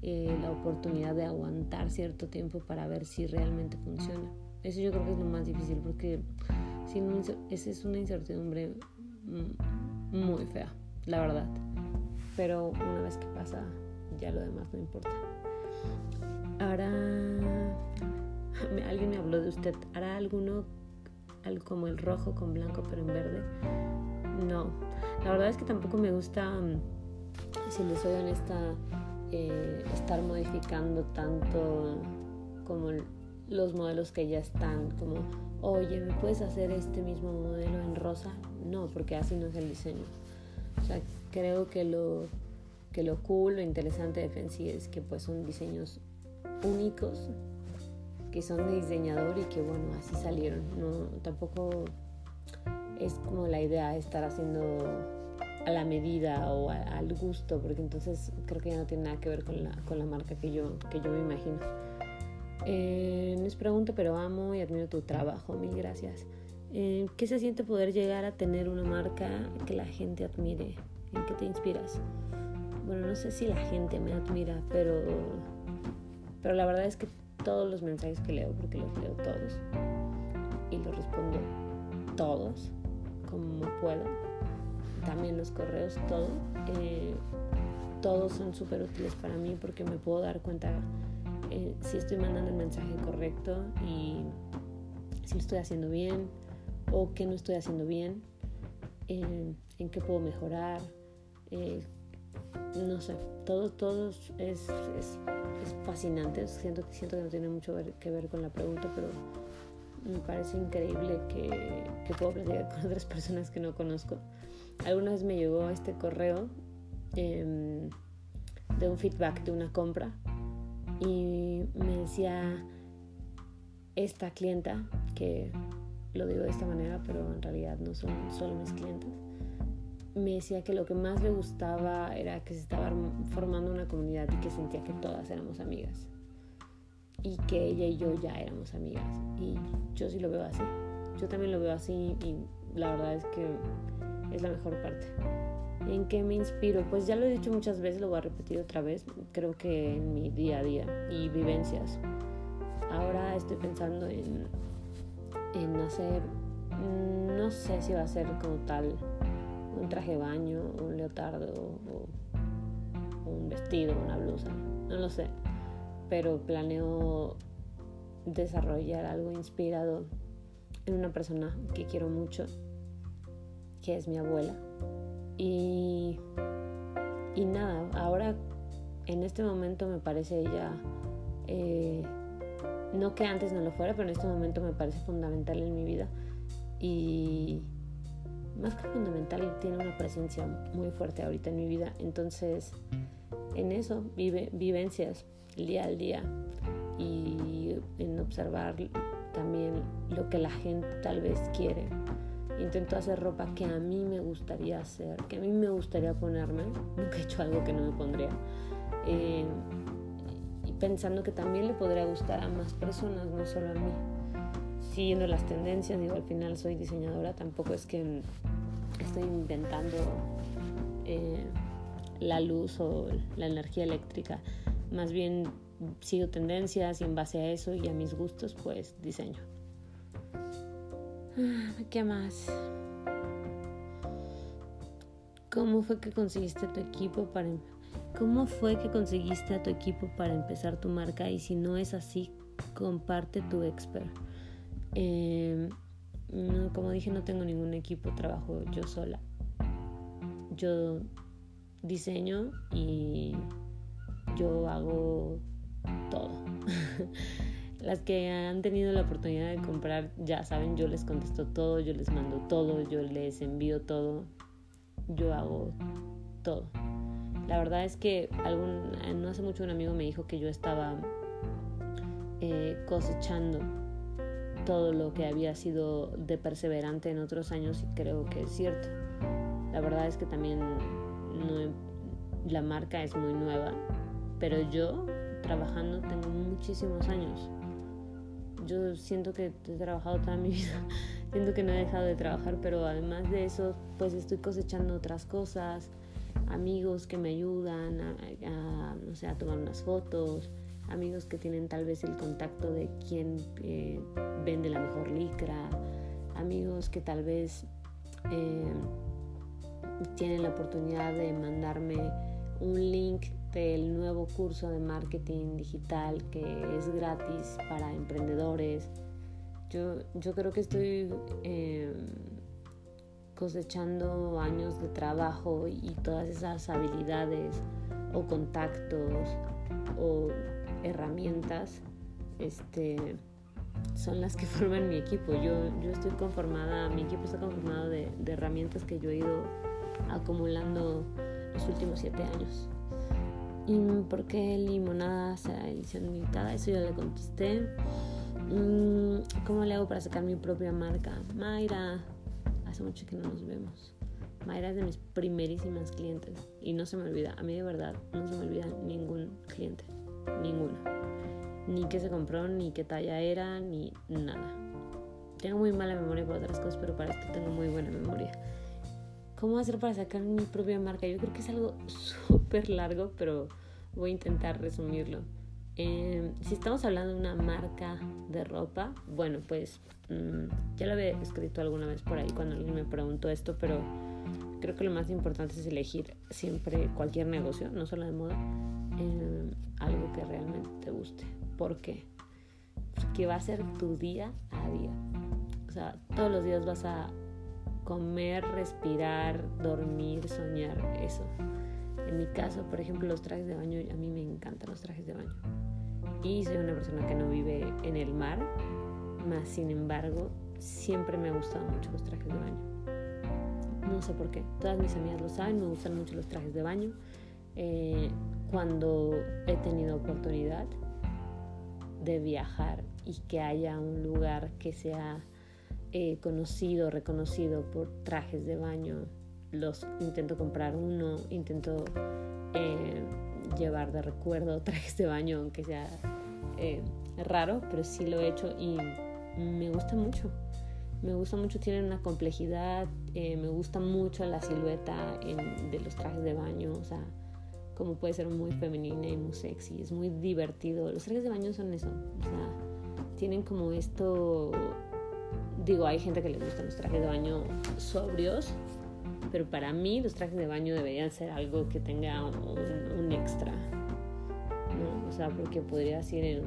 eh, 0.02 0.38
la 0.42 0.52
oportunidad 0.52 1.16
de 1.16 1.26
aguantar 1.26 1.90
cierto 1.90 2.28
tiempo 2.28 2.60
para 2.60 2.88
ver 2.88 3.06
si 3.06 3.28
realmente 3.28 3.78
funciona? 3.78 4.30
Eso 4.64 4.80
yo 4.80 4.92
creo 4.92 5.06
que 5.06 5.14
es 5.14 5.20
lo 5.20 5.26
más 5.26 5.46
difícil 5.46 5.78
porque 5.78 6.20
si 6.86 7.02
no, 7.02 7.22
esa 7.50 7.70
es 7.70 7.86
una 7.86 7.98
incertidumbre 7.98 8.74
muy 10.12 10.46
fea, 10.46 10.72
la 11.06 11.22
verdad. 11.22 11.48
Pero 12.36 12.70
una 12.70 13.02
vez 13.02 13.18
que 13.18 13.28
pasa, 13.28 13.64
ya 14.20 14.32
lo 14.32 14.42
demás 14.42 14.68
no 14.74 14.80
importa. 14.80 15.10
Ahora, 16.60 16.90
alguien 18.90 19.10
me 19.10 19.18
habló 19.18 19.42
de 19.42 19.50
usted. 19.50 19.76
¿Hará 19.94 20.18
alguno 20.18 20.66
como 21.64 21.88
el 21.88 21.98
rojo 21.98 22.36
con 22.36 22.54
blanco 22.54 22.84
pero 22.90 23.02
en 23.02 23.08
verde? 23.08 23.42
No, 24.48 24.72
la 25.24 25.32
verdad 25.32 25.50
es 25.50 25.58
que 25.58 25.66
tampoco 25.66 25.98
me 25.98 26.12
gusta, 26.12 26.50
mm, 26.50 26.80
si 27.70 27.84
les 27.84 28.00
soy 28.00 28.14
honesta, 28.14 28.76
eh, 29.32 29.84
estar 29.94 30.22
modificando 30.22 31.04
tanto 31.14 31.98
como 32.66 32.90
los 33.48 33.74
modelos 33.74 34.12
que 34.12 34.28
ya 34.28 34.40
están, 34.40 34.92
como, 34.98 35.16
oye, 35.62 36.00
¿me 36.00 36.14
puedes 36.16 36.42
hacer 36.42 36.72
este 36.72 37.02
mismo 37.02 37.32
modelo 37.34 37.80
en 37.80 37.96
rosa? 37.96 38.32
No, 38.66 38.88
porque 38.88 39.16
así 39.16 39.36
no 39.36 39.48
es 39.48 39.56
el 39.56 39.70
diseño. 39.70 40.04
O 40.82 40.84
sea, 40.84 41.00
creo 41.32 41.70
que 41.70 41.84
lo, 41.84 42.28
que 42.92 43.04
lo 43.04 43.22
cool, 43.24 43.56
lo 43.56 43.62
interesante 43.62 44.22
de 44.22 44.30
Fancy 44.30 44.70
es 44.70 44.88
que 44.88 45.02
pues 45.02 45.24
son 45.24 45.46
diseños 45.46 46.00
únicos, 46.64 47.30
que 48.32 48.42
son 48.42 48.66
de 48.68 48.76
diseñador 48.76 49.38
y 49.38 49.44
que 49.44 49.62
bueno, 49.62 49.86
así 50.00 50.16
salieron. 50.16 50.62
No, 50.80 51.08
tampoco 51.22 51.86
es 53.00 53.14
como 53.26 53.48
la 53.48 53.62
idea 53.62 53.92
de 53.92 54.00
estar 54.00 54.24
haciendo 54.24 55.21
a 55.66 55.72
la 55.72 55.86
medida 55.86 56.52
o 56.52 56.70
al 56.70 57.14
gusto, 57.14 57.60
porque 57.60 57.82
entonces 57.82 58.32
creo 58.46 58.62
que 58.62 58.72
ya 58.72 58.78
no 58.78 58.86
tiene 58.86 59.04
nada 59.04 59.20
que 59.20 59.30
ver 59.30 59.44
con 59.44 59.64
la, 59.64 59.72
con 59.86 60.00
la 60.00 60.06
marca 60.06 60.36
que 60.36 60.52
yo, 60.52 60.78
que 60.90 61.00
yo 61.00 61.12
me 61.12 61.20
imagino. 61.20 61.60
Eh, 62.66 63.36
no 63.40 63.46
es 63.46 63.56
pregunta, 63.56 63.94
pero 63.96 64.18
amo 64.18 64.54
y 64.54 64.62
admiro 64.62 64.88
tu 64.88 65.02
trabajo, 65.02 65.54
mil 65.54 65.76
gracias. 65.76 66.26
Eh, 66.74 67.08
¿Qué 67.18 67.28
se 67.28 67.40
siente 67.40 67.64
poder 67.64 67.92
llegar 67.92 68.24
a 68.24 68.32
tener 68.32 68.70
una 68.70 68.84
marca 68.84 69.28
que 69.66 69.76
la 69.76 69.86
gente 69.86 70.24
admire? 70.24 70.76
¿En 71.14 71.26
qué 71.26 71.34
te 71.34 71.46
inspiras? 71.46 72.00
Bueno, 72.86 73.08
no 73.08 73.16
sé 73.16 73.32
si 73.32 73.48
la 73.48 73.56
gente 73.56 74.00
me 74.00 74.14
admira, 74.14 74.62
pero, 74.70 75.04
pero 76.42 76.56
la 76.56 76.66
verdad 76.66 76.86
es 76.86 76.98
que 76.98 77.08
todos 77.44 77.70
los 77.70 77.82
mensajes 77.82 78.20
que 78.22 78.34
leo, 78.34 78.54
porque 78.54 78.78
los 78.78 78.98
leo 79.00 79.12
todos 79.14 79.60
y 80.70 80.78
los 80.78 80.96
respondo 80.96 81.40
todos 82.16 82.72
como 83.30 83.66
puedo, 83.82 84.04
también 85.02 85.38
los 85.38 85.52
correos, 85.52 85.96
todo, 86.08 86.28
eh, 86.80 87.14
todos 88.02 88.34
son 88.34 88.54
súper 88.54 88.82
útiles 88.82 89.16
para 89.16 89.36
mí 89.36 89.58
porque 89.60 89.84
me 89.84 89.98
puedo 89.98 90.22
dar 90.22 90.42
cuenta 90.42 90.72
eh, 91.50 91.76
si 91.82 91.98
estoy 91.98 92.18
mandando 92.18 92.50
el 92.52 92.58
mensaje 92.58 92.96
correcto 93.06 93.58
y 93.86 94.24
si 95.26 95.34
lo 95.36 95.40
estoy 95.40 95.58
haciendo 95.60 95.90
bien 95.90 96.30
o 96.92 97.14
qué 97.14 97.26
no 97.26 97.34
estoy 97.34 97.56
haciendo 97.56 97.86
bien, 97.86 98.22
en 99.08 99.90
qué 99.90 100.00
puedo 100.00 100.20
mejorar, 100.20 100.80
eh, 101.52 101.82
no 102.76 103.02
sé, 103.02 103.16
todo, 103.46 103.70
todo 103.72 104.10
es, 104.10 104.32
es, 104.38 105.18
fascinante, 105.86 106.48
siento, 106.48 106.84
siento 106.92 107.18
que 107.18 107.24
no 107.24 107.30
tiene 107.30 107.50
mucho 107.50 107.76
que 108.00 108.12
ver 108.12 108.30
con 108.30 108.42
la 108.42 108.50
pregunta, 108.50 108.92
pero 108.96 109.10
me 110.06 110.20
parece 110.20 110.58
increíble 110.58 111.20
que, 111.28 111.50
que 112.06 112.14
puedo 112.14 112.34
platicar 112.34 112.70
con 112.70 112.86
otras 112.86 113.06
personas 113.06 113.52
que 113.52 113.60
no 113.60 113.76
conozco. 113.76 114.18
Alguna 114.86 115.12
vez 115.12 115.24
me 115.24 115.36
llegó 115.36 115.70
este 115.70 115.94
correo 115.94 116.48
em, 117.16 117.90
de 118.80 118.90
un 118.90 118.98
feedback 118.98 119.44
de 119.44 119.52
una 119.52 119.72
compra 119.72 120.12
y 121.00 121.66
me 121.76 121.98
decía 121.98 122.66
esta 123.96 124.32
clienta, 124.32 124.84
que 125.16 125.52
lo 126.14 126.26
digo 126.26 126.42
de 126.42 126.50
esta 126.50 126.66
manera, 126.66 127.02
pero 127.06 127.34
en 127.34 127.42
realidad 127.42 127.78
no 127.80 127.94
son 127.94 128.12
solo 128.32 128.56
mis 128.56 128.74
clientes, 128.74 129.10
me 130.16 130.32
decía 130.32 130.64
que 130.64 130.74
lo 130.74 130.86
que 130.86 130.94
más 130.94 131.22
le 131.22 131.30
gustaba 131.30 132.16
era 132.16 132.44
que 132.44 132.54
se 132.54 132.62
estaba 132.62 132.92
formando 133.34 133.72
una 133.72 133.88
comunidad 133.88 134.28
y 134.32 134.36
que 134.38 134.50
sentía 134.50 134.84
que 134.84 134.94
todas 134.94 135.30
éramos 135.30 135.60
amigas 135.60 136.08
y 137.24 137.38
que 137.48 137.66
ella 137.66 137.86
y 137.86 137.98
yo 137.98 138.14
ya 138.20 138.34
éramos 138.34 138.74
amigas. 138.74 139.06
Y 139.40 139.56
yo 139.96 140.10
sí 140.10 140.20
lo 140.20 140.30
veo 140.30 140.44
así. 140.44 140.64
Yo 141.20 141.28
también 141.28 141.52
lo 141.52 141.60
veo 141.60 141.74
así 141.74 142.16
y 142.24 142.36
la 142.76 142.92
verdad 142.92 143.16
es 143.16 143.26
que 143.26 143.48
es 144.32 144.42
la 144.42 144.50
mejor 144.50 144.82
parte 144.82 145.08
¿En 145.88 146.08
qué 146.08 146.24
me 146.24 146.36
inspiro? 146.36 146.84
Pues 146.90 147.08
ya 147.08 147.16
lo 147.16 147.26
he 147.26 147.30
dicho 147.30 147.52
muchas 147.52 147.82
veces, 147.82 148.02
lo 148.02 148.10
voy 148.10 148.20
a 148.20 148.22
repetir 148.22 148.60
otra 148.60 148.82
vez, 148.82 149.06
creo 149.32 149.54
que 149.58 149.96
en 149.96 150.14
mi 150.14 150.30
día 150.30 150.60
a 150.60 150.64
día 150.64 150.86
y 151.10 151.30
vivencias. 151.30 152.00
Ahora 152.92 153.36
estoy 153.36 153.58
pensando 153.58 154.08
en, 154.08 154.46
en 155.56 155.76
hacer, 155.78 156.22
mm, 156.70 157.38
no 157.38 157.50
sé 157.50 157.82
si 157.82 157.94
va 157.94 158.04
a 158.04 158.08
ser 158.08 158.28
como 158.42 158.58
tal 158.68 158.96
un 159.80 159.90
traje 159.90 160.12
de 160.12 160.18
baño, 160.18 160.62
un 160.80 160.98
leotardo 160.98 161.80
un 163.26 163.50
vestido, 163.50 163.96
una 164.04 164.18
blusa, 164.18 164.52
no 164.88 164.98
lo 164.98 165.10
sé, 165.10 165.28
pero 166.10 166.38
planeo 166.38 167.38
desarrollar 168.26 169.06
algo 169.06 169.32
inspirado 169.32 170.06
en 170.86 170.96
una 170.96 171.12
persona 171.12 171.56
que 171.74 171.86
quiero 171.86 172.10
mucho, 172.10 172.46
que 173.82 173.96
es 173.96 174.08
mi 174.08 174.18
abuela 174.18 174.56
y, 175.38 176.20
y 177.36 177.46
nada, 177.46 177.90
ahora 177.96 178.36
en 179.08 179.24
este 179.24 179.44
momento 179.44 179.88
me 179.88 179.98
parece 179.98 180.42
ella, 180.42 180.72
eh, 181.48 182.04
no 182.94 183.16
que 183.16 183.26
antes 183.26 183.52
no 183.52 183.62
lo 183.62 183.72
fuera, 183.72 183.96
pero 183.96 184.08
en 184.08 184.16
este 184.16 184.28
momento 184.28 184.62
me 184.62 184.74
parece 184.74 185.00
fundamental 185.00 185.60
en 185.60 185.74
mi 185.74 185.84
vida. 185.84 186.08
Y 186.80 187.62
más 188.62 188.76
que 188.76 188.88
fundamental, 188.90 189.58
tiene 189.60 189.78
una 189.78 189.98
presencia 189.98 190.46
muy 190.74 190.92
fuerte 190.92 191.24
ahorita 191.24 191.50
en 191.50 191.56
mi 191.56 191.68
vida. 191.68 191.94
Entonces, 191.98 192.74
en 193.56 193.72
eso, 193.72 194.04
vive, 194.16 194.50
vivencias, 194.54 195.26
día 195.56 195.86
al 195.86 195.98
día. 195.98 196.22
Y 197.00 197.78
en 197.98 198.20
observar 198.20 198.76
también 199.34 199.74
lo 200.10 200.30
que 200.30 200.38
la 200.38 200.52
gente 200.52 200.88
tal 201.02 201.22
vez 201.22 201.40
quiere 201.58 201.88
intento 202.62 202.98
hacer 202.98 203.20
ropa 203.20 203.54
que 203.56 203.66
a 203.66 203.80
mí 203.80 204.06
me 204.06 204.20
gustaría 204.20 204.80
hacer, 204.80 205.18
que 205.24 205.38
a 205.38 205.40
mí 205.40 205.52
me 205.52 205.70
gustaría 205.70 206.14
ponerme. 206.14 206.64
Nunca 206.98 207.18
he 207.18 207.22
hecho 207.22 207.42
algo 207.42 207.64
que 207.64 207.74
no 207.74 207.84
me 207.84 207.92
pondría. 207.92 208.30
Eh, 209.08 209.46
y 210.66 210.72
pensando 210.74 211.24
que 211.24 211.32
también 211.32 211.68
le 211.68 211.74
podría 211.74 212.06
gustar 212.06 212.42
a 212.42 212.48
más 212.48 212.74
personas, 212.74 213.26
no 213.28 213.46
solo 213.46 213.70
a 213.70 213.74
mí. 213.74 213.92
Siguiendo 214.94 215.28
las 215.28 215.46
tendencias, 215.46 216.00
digo, 216.00 216.16
al 216.16 216.24
final 216.24 216.58
soy 216.58 216.76
diseñadora, 216.76 217.34
tampoco 217.34 217.74
es 217.74 217.86
que 217.86 218.22
estoy 219.00 219.24
inventando 219.24 219.98
eh, 221.06 221.44
la 222.20 222.40
luz 222.40 222.80
o 222.80 223.08
la 223.38 223.48
energía 223.48 223.84
eléctrica. 223.84 224.40
Más 224.92 225.12
bien 225.12 225.46
sigo 226.02 226.28
tendencias 226.28 227.02
y 227.02 227.06
en 227.06 227.16
base 227.16 227.40
a 227.40 227.52
eso 227.52 227.74
y 227.74 227.88
a 227.88 227.94
mis 227.94 228.14
gustos, 228.14 228.56
pues 228.62 228.96
diseño. 229.02 229.40
Ah, 231.38 231.72
¿Qué 231.90 232.04
más? 232.04 232.48
¿Cómo 235.50 235.82
fue 235.82 236.00
que 236.00 236.12
conseguiste 236.12 236.68
tu 236.68 236.80
equipo 236.82 237.26
para 237.26 237.48
em-, 237.48 237.60
¿Cómo 238.18 238.48
fue 238.48 238.78
que 238.78 238.90
conseguiste 238.90 239.56
a 239.56 239.64
tu 239.64 239.70
equipo 239.70 240.10
para 240.18 240.34
empezar 240.34 240.80
tu 240.80 240.90
marca? 240.90 241.30
Y 241.30 241.40
si 241.40 241.56
no 241.56 241.78
es 241.78 241.94
así, 241.94 242.32
comparte 242.74 243.42
tu 243.44 243.64
expert. 243.64 244.10
Em, 244.94 245.70
como 246.74 246.92
dije, 246.92 247.12
no 247.12 247.24
tengo 247.24 247.46
ningún 247.46 247.74
equipo, 247.74 248.14
trabajo 248.16 248.64
yo 248.72 248.84
sola. 248.84 249.20
Yo 250.56 251.00
diseño 251.82 252.52
y 252.74 253.34
yo 254.38 254.68
hago 254.68 255.40
todo. 256.10 256.32
Las 257.82 258.00
que 258.00 258.30
han 258.30 258.62
tenido 258.62 258.94
la 258.94 259.02
oportunidad 259.02 259.50
de 259.50 259.58
comprar, 259.58 260.12
ya 260.18 260.44
saben, 260.44 260.78
yo 260.78 260.88
les 260.88 261.04
contesto 261.04 261.48
todo, 261.48 261.80
yo 261.80 261.94
les 261.94 262.12
mando 262.12 262.38
todo, 262.48 262.88
yo 262.88 263.02
les 263.02 263.42
envío 263.42 263.82
todo, 263.82 264.24
yo 265.08 265.34
hago 265.34 265.72
todo. 266.44 266.66
La 267.48 267.58
verdad 267.58 267.84
es 267.84 267.98
que 267.98 268.30
algún, 268.44 268.92
no 269.16 269.30
hace 269.30 269.42
mucho 269.42 269.64
un 269.64 269.72
amigo 269.72 269.94
me 269.94 270.04
dijo 270.04 270.28
que 270.28 270.40
yo 270.40 270.48
estaba 270.48 270.96
eh, 272.40 272.78
cosechando 272.88 273.60
todo 274.66 274.94
lo 274.94 275.16
que 275.16 275.26
había 275.26 275.56
sido 275.56 276.08
de 276.18 276.38
perseverante 276.38 277.10
en 277.10 277.18
otros 277.18 277.52
años 277.52 277.84
y 277.84 277.96
creo 277.96 278.26
que 278.26 278.44
es 278.44 278.52
cierto. 278.52 278.90
La 279.74 279.82
verdad 279.82 280.06
es 280.06 280.18
que 280.18 280.28
también 280.28 280.60
no, 280.60 281.74
la 282.48 282.62
marca 282.62 283.04
es 283.04 283.16
muy 283.16 283.34
nueva, 283.34 283.74
pero 284.40 284.70
yo 284.70 285.08
trabajando 285.42 286.00
tengo 286.02 286.30
muchísimos 286.30 287.10
años 287.10 287.50
yo 288.72 288.96
siento 288.96 289.34
que 289.34 289.52
he 289.68 289.78
trabajado 289.78 290.20
toda 290.20 290.38
mi 290.38 290.50
vida, 290.52 290.88
siento 291.32 291.54
que 291.54 291.64
no 291.64 291.72
he 291.72 291.78
dejado 291.78 292.06
de 292.06 292.16
trabajar, 292.16 292.58
pero 292.62 292.86
además 292.86 293.30
de 293.30 293.46
eso, 293.46 293.76
pues 293.98 294.14
estoy 294.14 294.38
cosechando 294.38 294.96
otras 294.96 295.26
cosas, 295.26 295.90
amigos 296.48 297.08
que 297.08 297.18
me 297.18 297.30
ayudan 297.30 298.02
a, 298.02 298.96
no 298.96 299.16
sé, 299.16 299.28
a 299.28 299.38
tomar 299.38 299.58
unas 299.58 299.84
fotos, 299.84 300.50
amigos 300.90 301.26
que 301.26 301.38
tienen 301.38 301.68
tal 301.68 301.86
vez 301.86 302.04
el 302.04 302.16
contacto 302.18 302.72
de 302.72 302.90
quién 303.08 303.38
eh, 303.64 304.00
vende 304.46 304.70
la 304.70 304.80
mejor 304.80 305.10
licra, 305.10 305.70
amigos 306.36 306.90
que 306.90 307.02
tal 307.02 307.24
vez 307.24 307.66
eh, 308.32 308.74
tienen 310.16 310.44
la 310.44 310.50
oportunidad 310.50 311.14
de 311.14 311.34
mandarme 311.34 311.98
un 312.60 312.76
link 312.76 313.28
del 313.54 313.98
nuevo 313.98 314.28
curso 314.28 314.70
de 314.70 314.80
marketing 314.80 315.58
digital 315.58 316.24
que 316.32 316.78
es 316.78 316.94
gratis 316.94 317.58
para 317.70 317.94
emprendedores. 317.94 318.90
Yo, 319.70 320.00
yo 320.14 320.34
creo 320.34 320.52
que 320.52 320.62
estoy 320.62 321.10
em, 321.44 321.94
cosechando 323.36 324.40
años 324.40 324.82
de 324.82 324.88
trabajo 324.90 325.68
y 325.68 325.96
todas 326.04 326.28
esas 326.28 326.70
habilidades 326.70 327.62
o 328.14 328.26
contactos 328.26 329.28
o 330.00 330.28
herramientas 330.84 331.82
este, 332.40 333.18
son 333.96 334.22
las 334.22 334.36
que 334.36 334.46
forman 334.58 334.90
mi 334.90 334.98
equipo. 334.98 335.34
Yo, 335.34 335.70
yo 335.82 335.92
estoy 335.92 336.12
conformada, 336.12 336.90
mi 336.90 337.04
equipo 337.04 337.24
está 337.26 337.40
conformado 337.40 337.90
de, 337.90 338.10
de 338.20 338.32
herramientas 338.32 338.84
que 338.86 339.00
yo 339.00 339.10
he 339.10 339.18
ido 339.18 339.44
acumulando 340.10 341.06
los 341.54 341.68
últimos 341.68 342.00
siete 342.00 342.24
años. 342.24 342.70
¿Y 343.72 344.02
por 344.10 344.26
qué 344.26 344.58
limonada 344.58 345.38
será 345.38 345.70
edición 345.70 346.04
limitada? 346.04 346.54
Eso 346.54 346.72
ya 346.72 346.82
le 346.82 346.92
contesté. 346.92 347.70
Mm, 348.50 349.20
¿Cómo 349.48 349.64
le 349.64 349.76
hago 349.76 349.88
para 349.88 350.02
sacar 350.02 350.24
mi 350.24 350.36
propia 350.36 350.74
marca? 350.74 351.14
Mayra, 351.36 352.04
hace 352.68 352.84
mucho 352.84 353.06
que 353.06 353.16
no 353.16 353.30
nos 353.30 353.46
vemos. 353.46 353.94
Mayra 354.46 354.72
es 354.72 354.76
de 354.76 354.84
mis 354.84 354.98
primerísimas 354.98 355.92
clientes 355.92 356.50
y 356.62 356.74
no 356.74 356.86
se 356.86 356.98
me 356.98 357.04
olvida, 357.04 357.34
a 357.38 357.44
mí 357.44 357.56
de 357.56 357.64
verdad 357.64 357.96
no 358.12 358.28
se 358.28 358.36
me 358.36 358.48
olvida 358.48 358.66
ningún 358.86 359.30
cliente, 359.48 359.86
ninguno. 360.42 360.78
Ni 361.68 361.88
qué 361.88 362.02
se 362.02 362.10
compró, 362.10 362.50
ni 362.50 362.72
qué 362.72 362.84
talla 362.84 363.22
era, 363.22 363.62
ni 363.62 363.94
nada. 364.10 364.54
Tengo 365.38 365.60
muy 365.60 365.72
mala 365.72 365.96
memoria 365.96 366.26
para 366.26 366.40
otras 366.40 366.60
cosas, 366.60 366.76
pero 366.76 366.98
para 366.98 367.12
esto 367.12 367.32
tengo 367.32 367.52
muy 367.52 367.70
buena 367.70 367.90
memoria. 367.90 368.34
¿Cómo 369.40 369.58
hacer 369.60 369.80
para 369.80 369.94
sacar 369.94 370.24
mi 370.24 370.44
propia 370.44 370.78
marca? 370.78 371.08
Yo 371.08 371.18
creo 371.18 371.32
que 371.32 371.40
es 371.40 371.50
algo 371.50 371.74
súper 371.88 372.70
largo, 372.70 373.14
pero 373.18 373.48
voy 373.96 374.12
a 374.12 374.14
intentar 374.14 374.60
resumirlo. 374.62 375.20
Em, 375.78 376.34
si 376.42 376.54
estamos 376.54 376.84
hablando 376.84 377.14
de 377.14 377.20
una 377.20 377.36
marca 377.36 377.98
de 378.30 378.44
ropa, 378.44 378.94
bueno, 379.08 379.40
pues 379.48 379.80
mm, 380.10 380.76
ya 380.76 380.86
lo 380.86 380.94
había 380.94 381.20
escrito 381.22 381.62
alguna 381.62 381.88
vez 381.88 382.02
por 382.02 382.18
ahí 382.18 382.30
cuando 382.36 382.56
alguien 382.56 382.76
me 382.76 382.84
preguntó 382.84 383.30
esto, 383.30 383.56
pero 383.60 383.80
creo 384.60 384.76
que 384.76 384.84
lo 384.84 384.92
más 384.92 385.10
importante 385.10 385.60
es 385.60 385.66
elegir 385.66 386.16
siempre 386.30 386.90
cualquier 386.96 387.28
negocio, 387.28 387.70
no 387.72 387.86
solo 387.86 388.06
de 388.06 388.12
moda, 388.12 388.36
em, 388.98 389.52
algo 389.80 390.12
que 390.14 390.24
realmente 390.26 390.70
te 390.82 390.92
guste. 390.92 391.24
¿Por 391.58 391.78
qué? 391.78 392.06
Porque 392.96 393.26
va 393.26 393.36
a 393.36 393.42
ser 393.42 393.64
tu 393.78 393.98
día 393.98 394.32
a 394.52 394.70
día. 394.70 394.92
O 395.68 395.72
sea, 395.72 395.96
todos 396.16 396.32
los 396.32 396.44
días 396.44 396.66
vas 396.66 396.84
a 396.84 397.08
comer, 397.86 398.44
respirar, 398.44 399.44
dormir, 399.58 400.28
soñar, 400.28 400.78
eso. 401.02 401.24
En 402.12 402.18
mi 402.18 402.26
caso, 402.26 402.64
por 402.64 402.82
ejemplo, 402.82 403.08
los 403.08 403.22
trajes 403.22 403.48
de 403.48 403.56
baño, 403.56 403.80
a 403.90 403.96
mí 403.96 404.10
me 404.10 404.22
encantan 404.22 404.70
los 404.70 404.82
trajes 404.82 405.08
de 405.08 405.14
baño. 405.14 405.34
Y 406.24 406.44
soy 406.44 406.58
una 406.58 406.74
persona 406.74 407.08
que 407.08 407.16
no 407.16 407.30
vive 407.30 407.66
en 407.84 407.96
el 407.96 408.14
mar, 408.14 408.38
más 409.30 409.48
sin 409.48 409.72
embargo, 409.72 410.30
siempre 410.60 411.18
me 411.18 411.30
han 411.30 411.38
gustado 411.38 411.66
mucho 411.70 411.90
los 411.92 412.04
trajes 412.04 412.28
de 412.28 412.34
baño. 412.34 412.72
No 413.90 414.02
sé 414.02 414.14
por 414.14 414.30
qué, 414.30 414.44
todas 414.60 414.78
mis 414.78 414.94
amigas 414.94 415.22
lo 415.22 415.30
saben, 415.30 415.62
me 415.62 415.68
gustan 415.68 415.96
mucho 415.96 416.16
los 416.16 416.28
trajes 416.28 416.54
de 416.54 416.62
baño. 416.62 416.92
Eh, 417.56 418.10
cuando 418.52 419.14
he 419.48 419.56
tenido 419.56 419.96
oportunidad 419.96 420.66
de 422.04 422.20
viajar 422.20 422.84
y 423.06 423.20
que 423.30 423.40
haya 423.40 423.80
un 423.80 424.04
lugar 424.04 424.52
que 424.60 424.74
sea 424.74 425.24
eh, 425.94 426.18
conocido, 426.22 426.90
reconocido 426.90 427.62
por 427.72 427.90
trajes 428.04 428.46
de 428.46 428.58
baño, 428.58 429.06
los 429.52 429.86
intento 430.00 430.38
comprar 430.38 430.76
uno, 430.76 431.18
intento 431.30 431.84
eh, 432.54 433.02
llevar 433.58 433.92
de 433.92 434.02
recuerdo 434.02 434.62
trajes 434.62 434.98
de 434.98 435.06
baño, 435.06 435.40
aunque 435.40 435.64
sea 435.64 435.88
eh, 436.58 436.82
raro, 437.26 437.62
pero 437.70 437.84
sí 437.84 438.06
lo 438.06 438.20
he 438.20 438.30
hecho 438.30 438.56
y 438.58 438.78
me 439.38 439.70
gusta 439.70 439.96
mucho. 439.96 440.30
Me 441.02 441.16
gusta 441.16 441.36
mucho, 441.36 441.60
tienen 441.60 441.86
una 441.86 442.00
complejidad, 442.04 442.88
me 443.16 443.48
gusta 443.48 443.80
mucho 443.80 444.24
la 444.24 444.40
silueta 444.40 445.20
de 445.20 445.80
los 445.80 445.96
trajes 445.96 446.24
de 446.24 446.36
baño, 446.36 446.74
o 446.74 446.84
sea, 446.84 447.04
como 447.76 447.96
puede 447.96 448.14
ser 448.14 448.28
muy 448.28 448.52
femenina 448.52 449.08
y 449.08 449.18
muy 449.18 449.34
sexy, 449.34 449.82
es 449.82 449.92
muy 449.92 450.10
divertido. 450.10 450.92
Los 450.92 451.04
trajes 451.06 451.24
de 451.24 451.32
baño 451.32 451.54
son 451.54 451.74
eso, 451.74 451.88
o 451.88 452.24
sea, 452.24 453.18
tienen 453.18 453.42
como 453.42 453.72
esto 453.72 454.52
Digo, 455.66 455.86
hay 455.86 456.00
gente 456.00 456.22
que 456.24 456.30
les 456.30 456.44
gustan 456.44 456.66
los 456.66 456.76
trajes 456.76 457.02
de 457.02 457.08
baño 457.08 457.44
sobrios, 457.78 458.52
pero 459.32 459.46
para 459.46 459.72
mí 459.74 460.02
los 460.02 460.14
trajes 460.14 460.36
de 460.36 460.48
baño 460.48 460.76
deberían 460.76 461.12
ser 461.12 461.32
algo 461.32 461.70
que 461.70 461.80
tenga 461.80 462.26
un, 462.26 463.12
extra. 463.12 463.52
¿no? 463.52 465.10
O 465.10 465.12
sea, 465.12 465.30
porque 465.30 465.62
podrías 465.62 466.12
ir 466.14 466.24
en, 466.24 466.44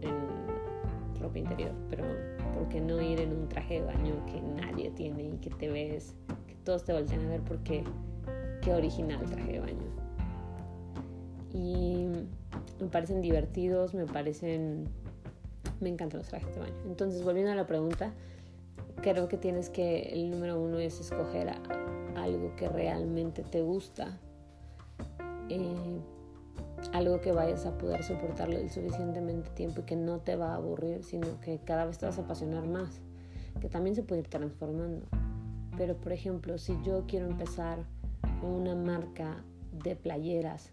en 0.00 1.20
ropa 1.20 1.38
interior, 1.38 1.72
pero 1.88 2.04
¿por 2.54 2.68
qué 2.68 2.80
no 2.80 3.00
ir 3.00 3.20
en 3.20 3.32
un 3.32 3.48
traje 3.48 3.80
de 3.80 3.86
baño 3.86 4.14
que 4.26 4.40
nadie 4.40 4.90
tiene 4.90 5.24
y 5.24 5.36
que 5.38 5.50
te 5.50 5.68
ves, 5.68 6.14
que 6.46 6.54
todos 6.64 6.84
te 6.84 6.92
voltean 6.92 7.24
a 7.26 7.28
ver 7.28 7.40
porque 7.42 7.84
qué 8.62 8.72
original 8.72 9.24
traje 9.30 9.52
de 9.52 9.60
baño? 9.60 10.06
Y 11.52 12.06
me 12.80 12.88
parecen 12.88 13.20
divertidos, 13.22 13.94
me 13.94 14.06
parecen... 14.06 14.88
Me 15.80 15.90
encantan 15.90 16.18
los 16.18 16.28
trajes 16.28 16.54
de 16.54 16.60
baño. 16.60 16.74
Entonces, 16.86 17.22
volviendo 17.22 17.52
a 17.52 17.54
la 17.54 17.66
pregunta, 17.66 18.12
creo 19.02 19.28
que 19.28 19.36
tienes 19.36 19.68
que, 19.68 20.10
el 20.12 20.30
número 20.30 20.60
uno 20.60 20.78
es 20.78 21.00
escoger 21.00 21.50
algo 22.26 22.54
que 22.56 22.68
realmente 22.68 23.42
te 23.42 23.62
gusta, 23.62 24.18
eh, 25.48 26.00
algo 26.92 27.20
que 27.20 27.32
vayas 27.32 27.66
a 27.66 27.78
poder 27.78 28.02
soportarlo 28.02 28.56
el 28.56 28.70
suficientemente 28.70 29.50
tiempo 29.50 29.80
y 29.80 29.84
que 29.84 29.96
no 29.96 30.18
te 30.18 30.36
va 30.36 30.52
a 30.52 30.56
aburrir, 30.56 31.04
sino 31.04 31.40
que 31.40 31.58
cada 31.58 31.84
vez 31.84 31.98
te 31.98 32.06
vas 32.06 32.18
a 32.18 32.22
apasionar 32.22 32.66
más, 32.66 33.00
que 33.60 33.68
también 33.68 33.94
se 33.94 34.02
puede 34.02 34.22
ir 34.22 34.28
transformando. 34.28 35.06
Pero 35.76 35.96
por 35.96 36.12
ejemplo, 36.12 36.58
si 36.58 36.76
yo 36.82 37.04
quiero 37.06 37.26
empezar 37.26 37.84
una 38.42 38.74
marca 38.74 39.44
de 39.82 39.94
playeras 39.94 40.72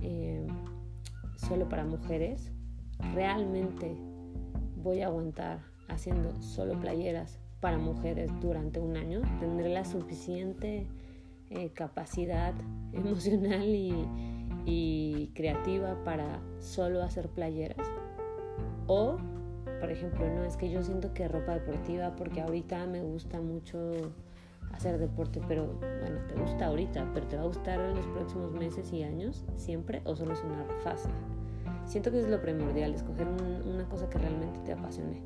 eh, 0.00 0.46
solo 1.36 1.68
para 1.68 1.84
mujeres, 1.84 2.52
realmente 3.14 3.96
voy 4.76 5.02
a 5.02 5.06
aguantar 5.06 5.60
haciendo 5.88 6.40
solo 6.40 6.78
playeras 6.78 7.38
para 7.60 7.78
mujeres 7.78 8.30
durante 8.40 8.80
un 8.80 8.96
año, 8.96 9.22
tendré 9.40 9.68
la 9.68 9.84
suficiente 9.84 10.86
eh, 11.50 11.70
capacidad 11.70 12.54
emocional 12.92 13.64
y, 13.64 14.06
y 14.66 15.30
creativa 15.34 16.02
para 16.04 16.40
solo 16.60 17.02
hacer 17.02 17.28
playeras. 17.28 17.86
O, 18.86 19.16
por 19.80 19.90
ejemplo, 19.90 20.28
no 20.34 20.44
es 20.44 20.56
que 20.56 20.70
yo 20.70 20.82
siento 20.82 21.12
que 21.12 21.28
ropa 21.28 21.54
deportiva, 21.54 22.14
porque 22.16 22.40
ahorita 22.40 22.86
me 22.86 23.02
gusta 23.02 23.40
mucho 23.40 23.92
hacer 24.72 24.98
deporte, 24.98 25.40
pero 25.48 25.66
bueno, 26.00 26.20
te 26.28 26.34
gusta 26.34 26.66
ahorita, 26.66 27.10
pero 27.12 27.26
te 27.26 27.36
va 27.36 27.42
a 27.42 27.46
gustar 27.46 27.80
en 27.80 27.96
los 27.96 28.06
próximos 28.06 28.52
meses 28.52 28.92
y 28.92 29.02
años 29.02 29.44
siempre 29.56 30.02
o 30.04 30.14
solo 30.14 30.32
es 30.32 30.42
una 30.44 30.64
fase. 30.82 31.08
Siento 31.84 32.10
que 32.10 32.20
es 32.20 32.28
lo 32.28 32.40
primordial, 32.40 32.94
escoger 32.94 33.26
una 33.26 33.88
cosa 33.88 34.08
que 34.08 34.18
realmente 34.18 34.60
te 34.60 34.72
apasione. 34.72 35.20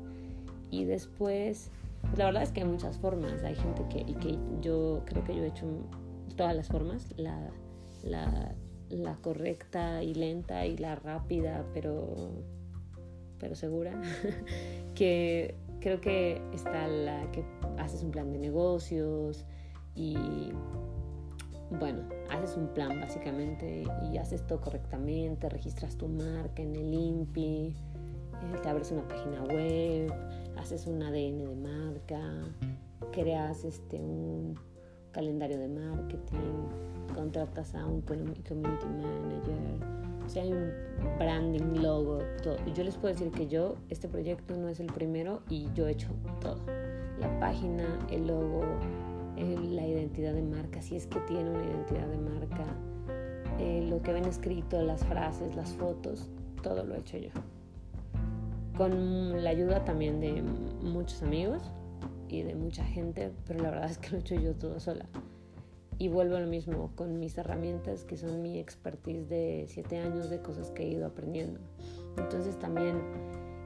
Y 0.71 0.85
después, 0.85 1.71
la 2.17 2.25
verdad 2.25 2.43
es 2.43 2.51
que 2.51 2.61
hay 2.61 2.67
muchas 2.67 2.97
formas. 2.97 3.43
Hay 3.43 3.55
gente 3.55 3.85
que, 3.89 3.99
y 3.99 4.15
que 4.15 4.37
yo 4.61 5.03
creo 5.05 5.23
que 5.23 5.35
yo 5.35 5.43
he 5.43 5.47
hecho 5.47 5.67
todas 6.35 6.55
las 6.55 6.67
formas, 6.67 7.13
la, 7.17 7.51
la, 8.03 9.15
correcta 9.21 10.03
y 10.03 10.13
lenta 10.13 10.65
y 10.65 10.77
la 10.77 10.95
rápida, 10.95 11.65
pero, 11.73 12.31
pero 13.39 13.55
segura. 13.55 13.99
que 14.95 15.55
creo 15.79 15.99
que 16.01 16.41
está 16.53 16.87
la 16.87 17.29
que 17.31 17.43
haces 17.77 18.03
un 18.03 18.11
plan 18.11 18.31
de 18.31 18.39
negocios 18.39 19.45
y 19.95 20.51
bueno, 21.79 22.03
haces 22.29 22.55
un 22.55 22.67
plan 22.67 22.99
básicamente 22.99 23.83
y 24.11 24.17
haces 24.17 24.45
todo 24.45 24.61
correctamente, 24.61 25.49
registras 25.49 25.97
tu 25.97 26.07
marca 26.07 26.61
en 26.61 26.75
el 26.75 26.93
INPI, 26.93 27.75
eh, 28.43 28.59
te 28.61 28.69
abres 28.69 28.91
una 28.91 29.07
página 29.07 29.43
web, 29.43 30.13
haces 30.57 30.87
un 30.87 31.01
ADN 31.01 31.37
de 31.37 31.55
marca, 31.55 32.19
creas 33.11 33.63
este, 33.63 33.97
un 33.97 34.57
calendario 35.11 35.57
de 35.57 35.67
marketing, 35.67 37.13
contratas 37.13 37.75
a 37.75 37.85
un 37.85 38.01
community 38.01 38.53
manager, 38.53 40.03
o 40.25 40.29
sea, 40.29 40.43
hay 40.43 40.53
un 40.53 40.71
branding, 41.19 41.81
logo, 41.81 42.19
todo. 42.41 42.57
Yo 42.73 42.83
les 42.83 42.95
puedo 42.95 43.13
decir 43.13 43.31
que 43.31 43.47
yo, 43.47 43.75
este 43.89 44.07
proyecto 44.07 44.55
no 44.55 44.69
es 44.69 44.79
el 44.79 44.87
primero 44.87 45.41
y 45.49 45.67
yo 45.73 45.87
he 45.87 45.91
hecho 45.91 46.09
todo. 46.39 46.59
La 47.19 47.39
página, 47.39 47.85
el 48.09 48.27
logo, 48.27 48.63
la 49.35 49.85
identidad 49.85 50.33
de 50.33 50.41
marca, 50.41 50.81
si 50.81 50.95
es 50.95 51.07
que 51.07 51.19
tiene 51.21 51.49
una 51.49 51.63
identidad 51.63 52.07
de 52.07 52.17
marca, 52.17 52.65
eh, 53.59 53.85
lo 53.87 54.01
que 54.01 54.13
ven 54.13 54.25
escrito, 54.25 54.81
las 54.81 55.05
frases, 55.05 55.55
las 55.55 55.73
fotos, 55.73 56.29
todo 56.61 56.83
lo 56.83 56.95
he 56.95 56.99
hecho 56.99 57.17
yo 57.17 57.29
con 58.77 59.43
la 59.43 59.49
ayuda 59.49 59.85
también 59.85 60.19
de 60.19 60.41
muchos 60.81 61.21
amigos 61.21 61.61
y 62.27 62.41
de 62.41 62.55
mucha 62.55 62.83
gente, 62.83 63.31
pero 63.45 63.61
la 63.61 63.69
verdad 63.69 63.91
es 63.91 63.97
que 63.97 64.09
lo 64.09 64.17
he 64.17 64.19
hecho 64.21 64.35
yo 64.35 64.55
todo 64.55 64.79
sola. 64.79 65.05
Y 65.99 66.07
vuelvo 66.07 66.35
a 66.35 66.39
lo 66.39 66.47
mismo 66.47 66.91
con 66.95 67.19
mis 67.19 67.37
herramientas, 67.37 68.03
que 68.03 68.17
son 68.17 68.41
mi 68.41 68.57
expertise 68.57 69.29
de 69.29 69.65
siete 69.67 69.99
años 69.99 70.29
de 70.29 70.41
cosas 70.41 70.71
que 70.71 70.83
he 70.83 70.87
ido 70.87 71.05
aprendiendo. 71.05 71.59
Entonces 72.17 72.57
también, 72.57 72.99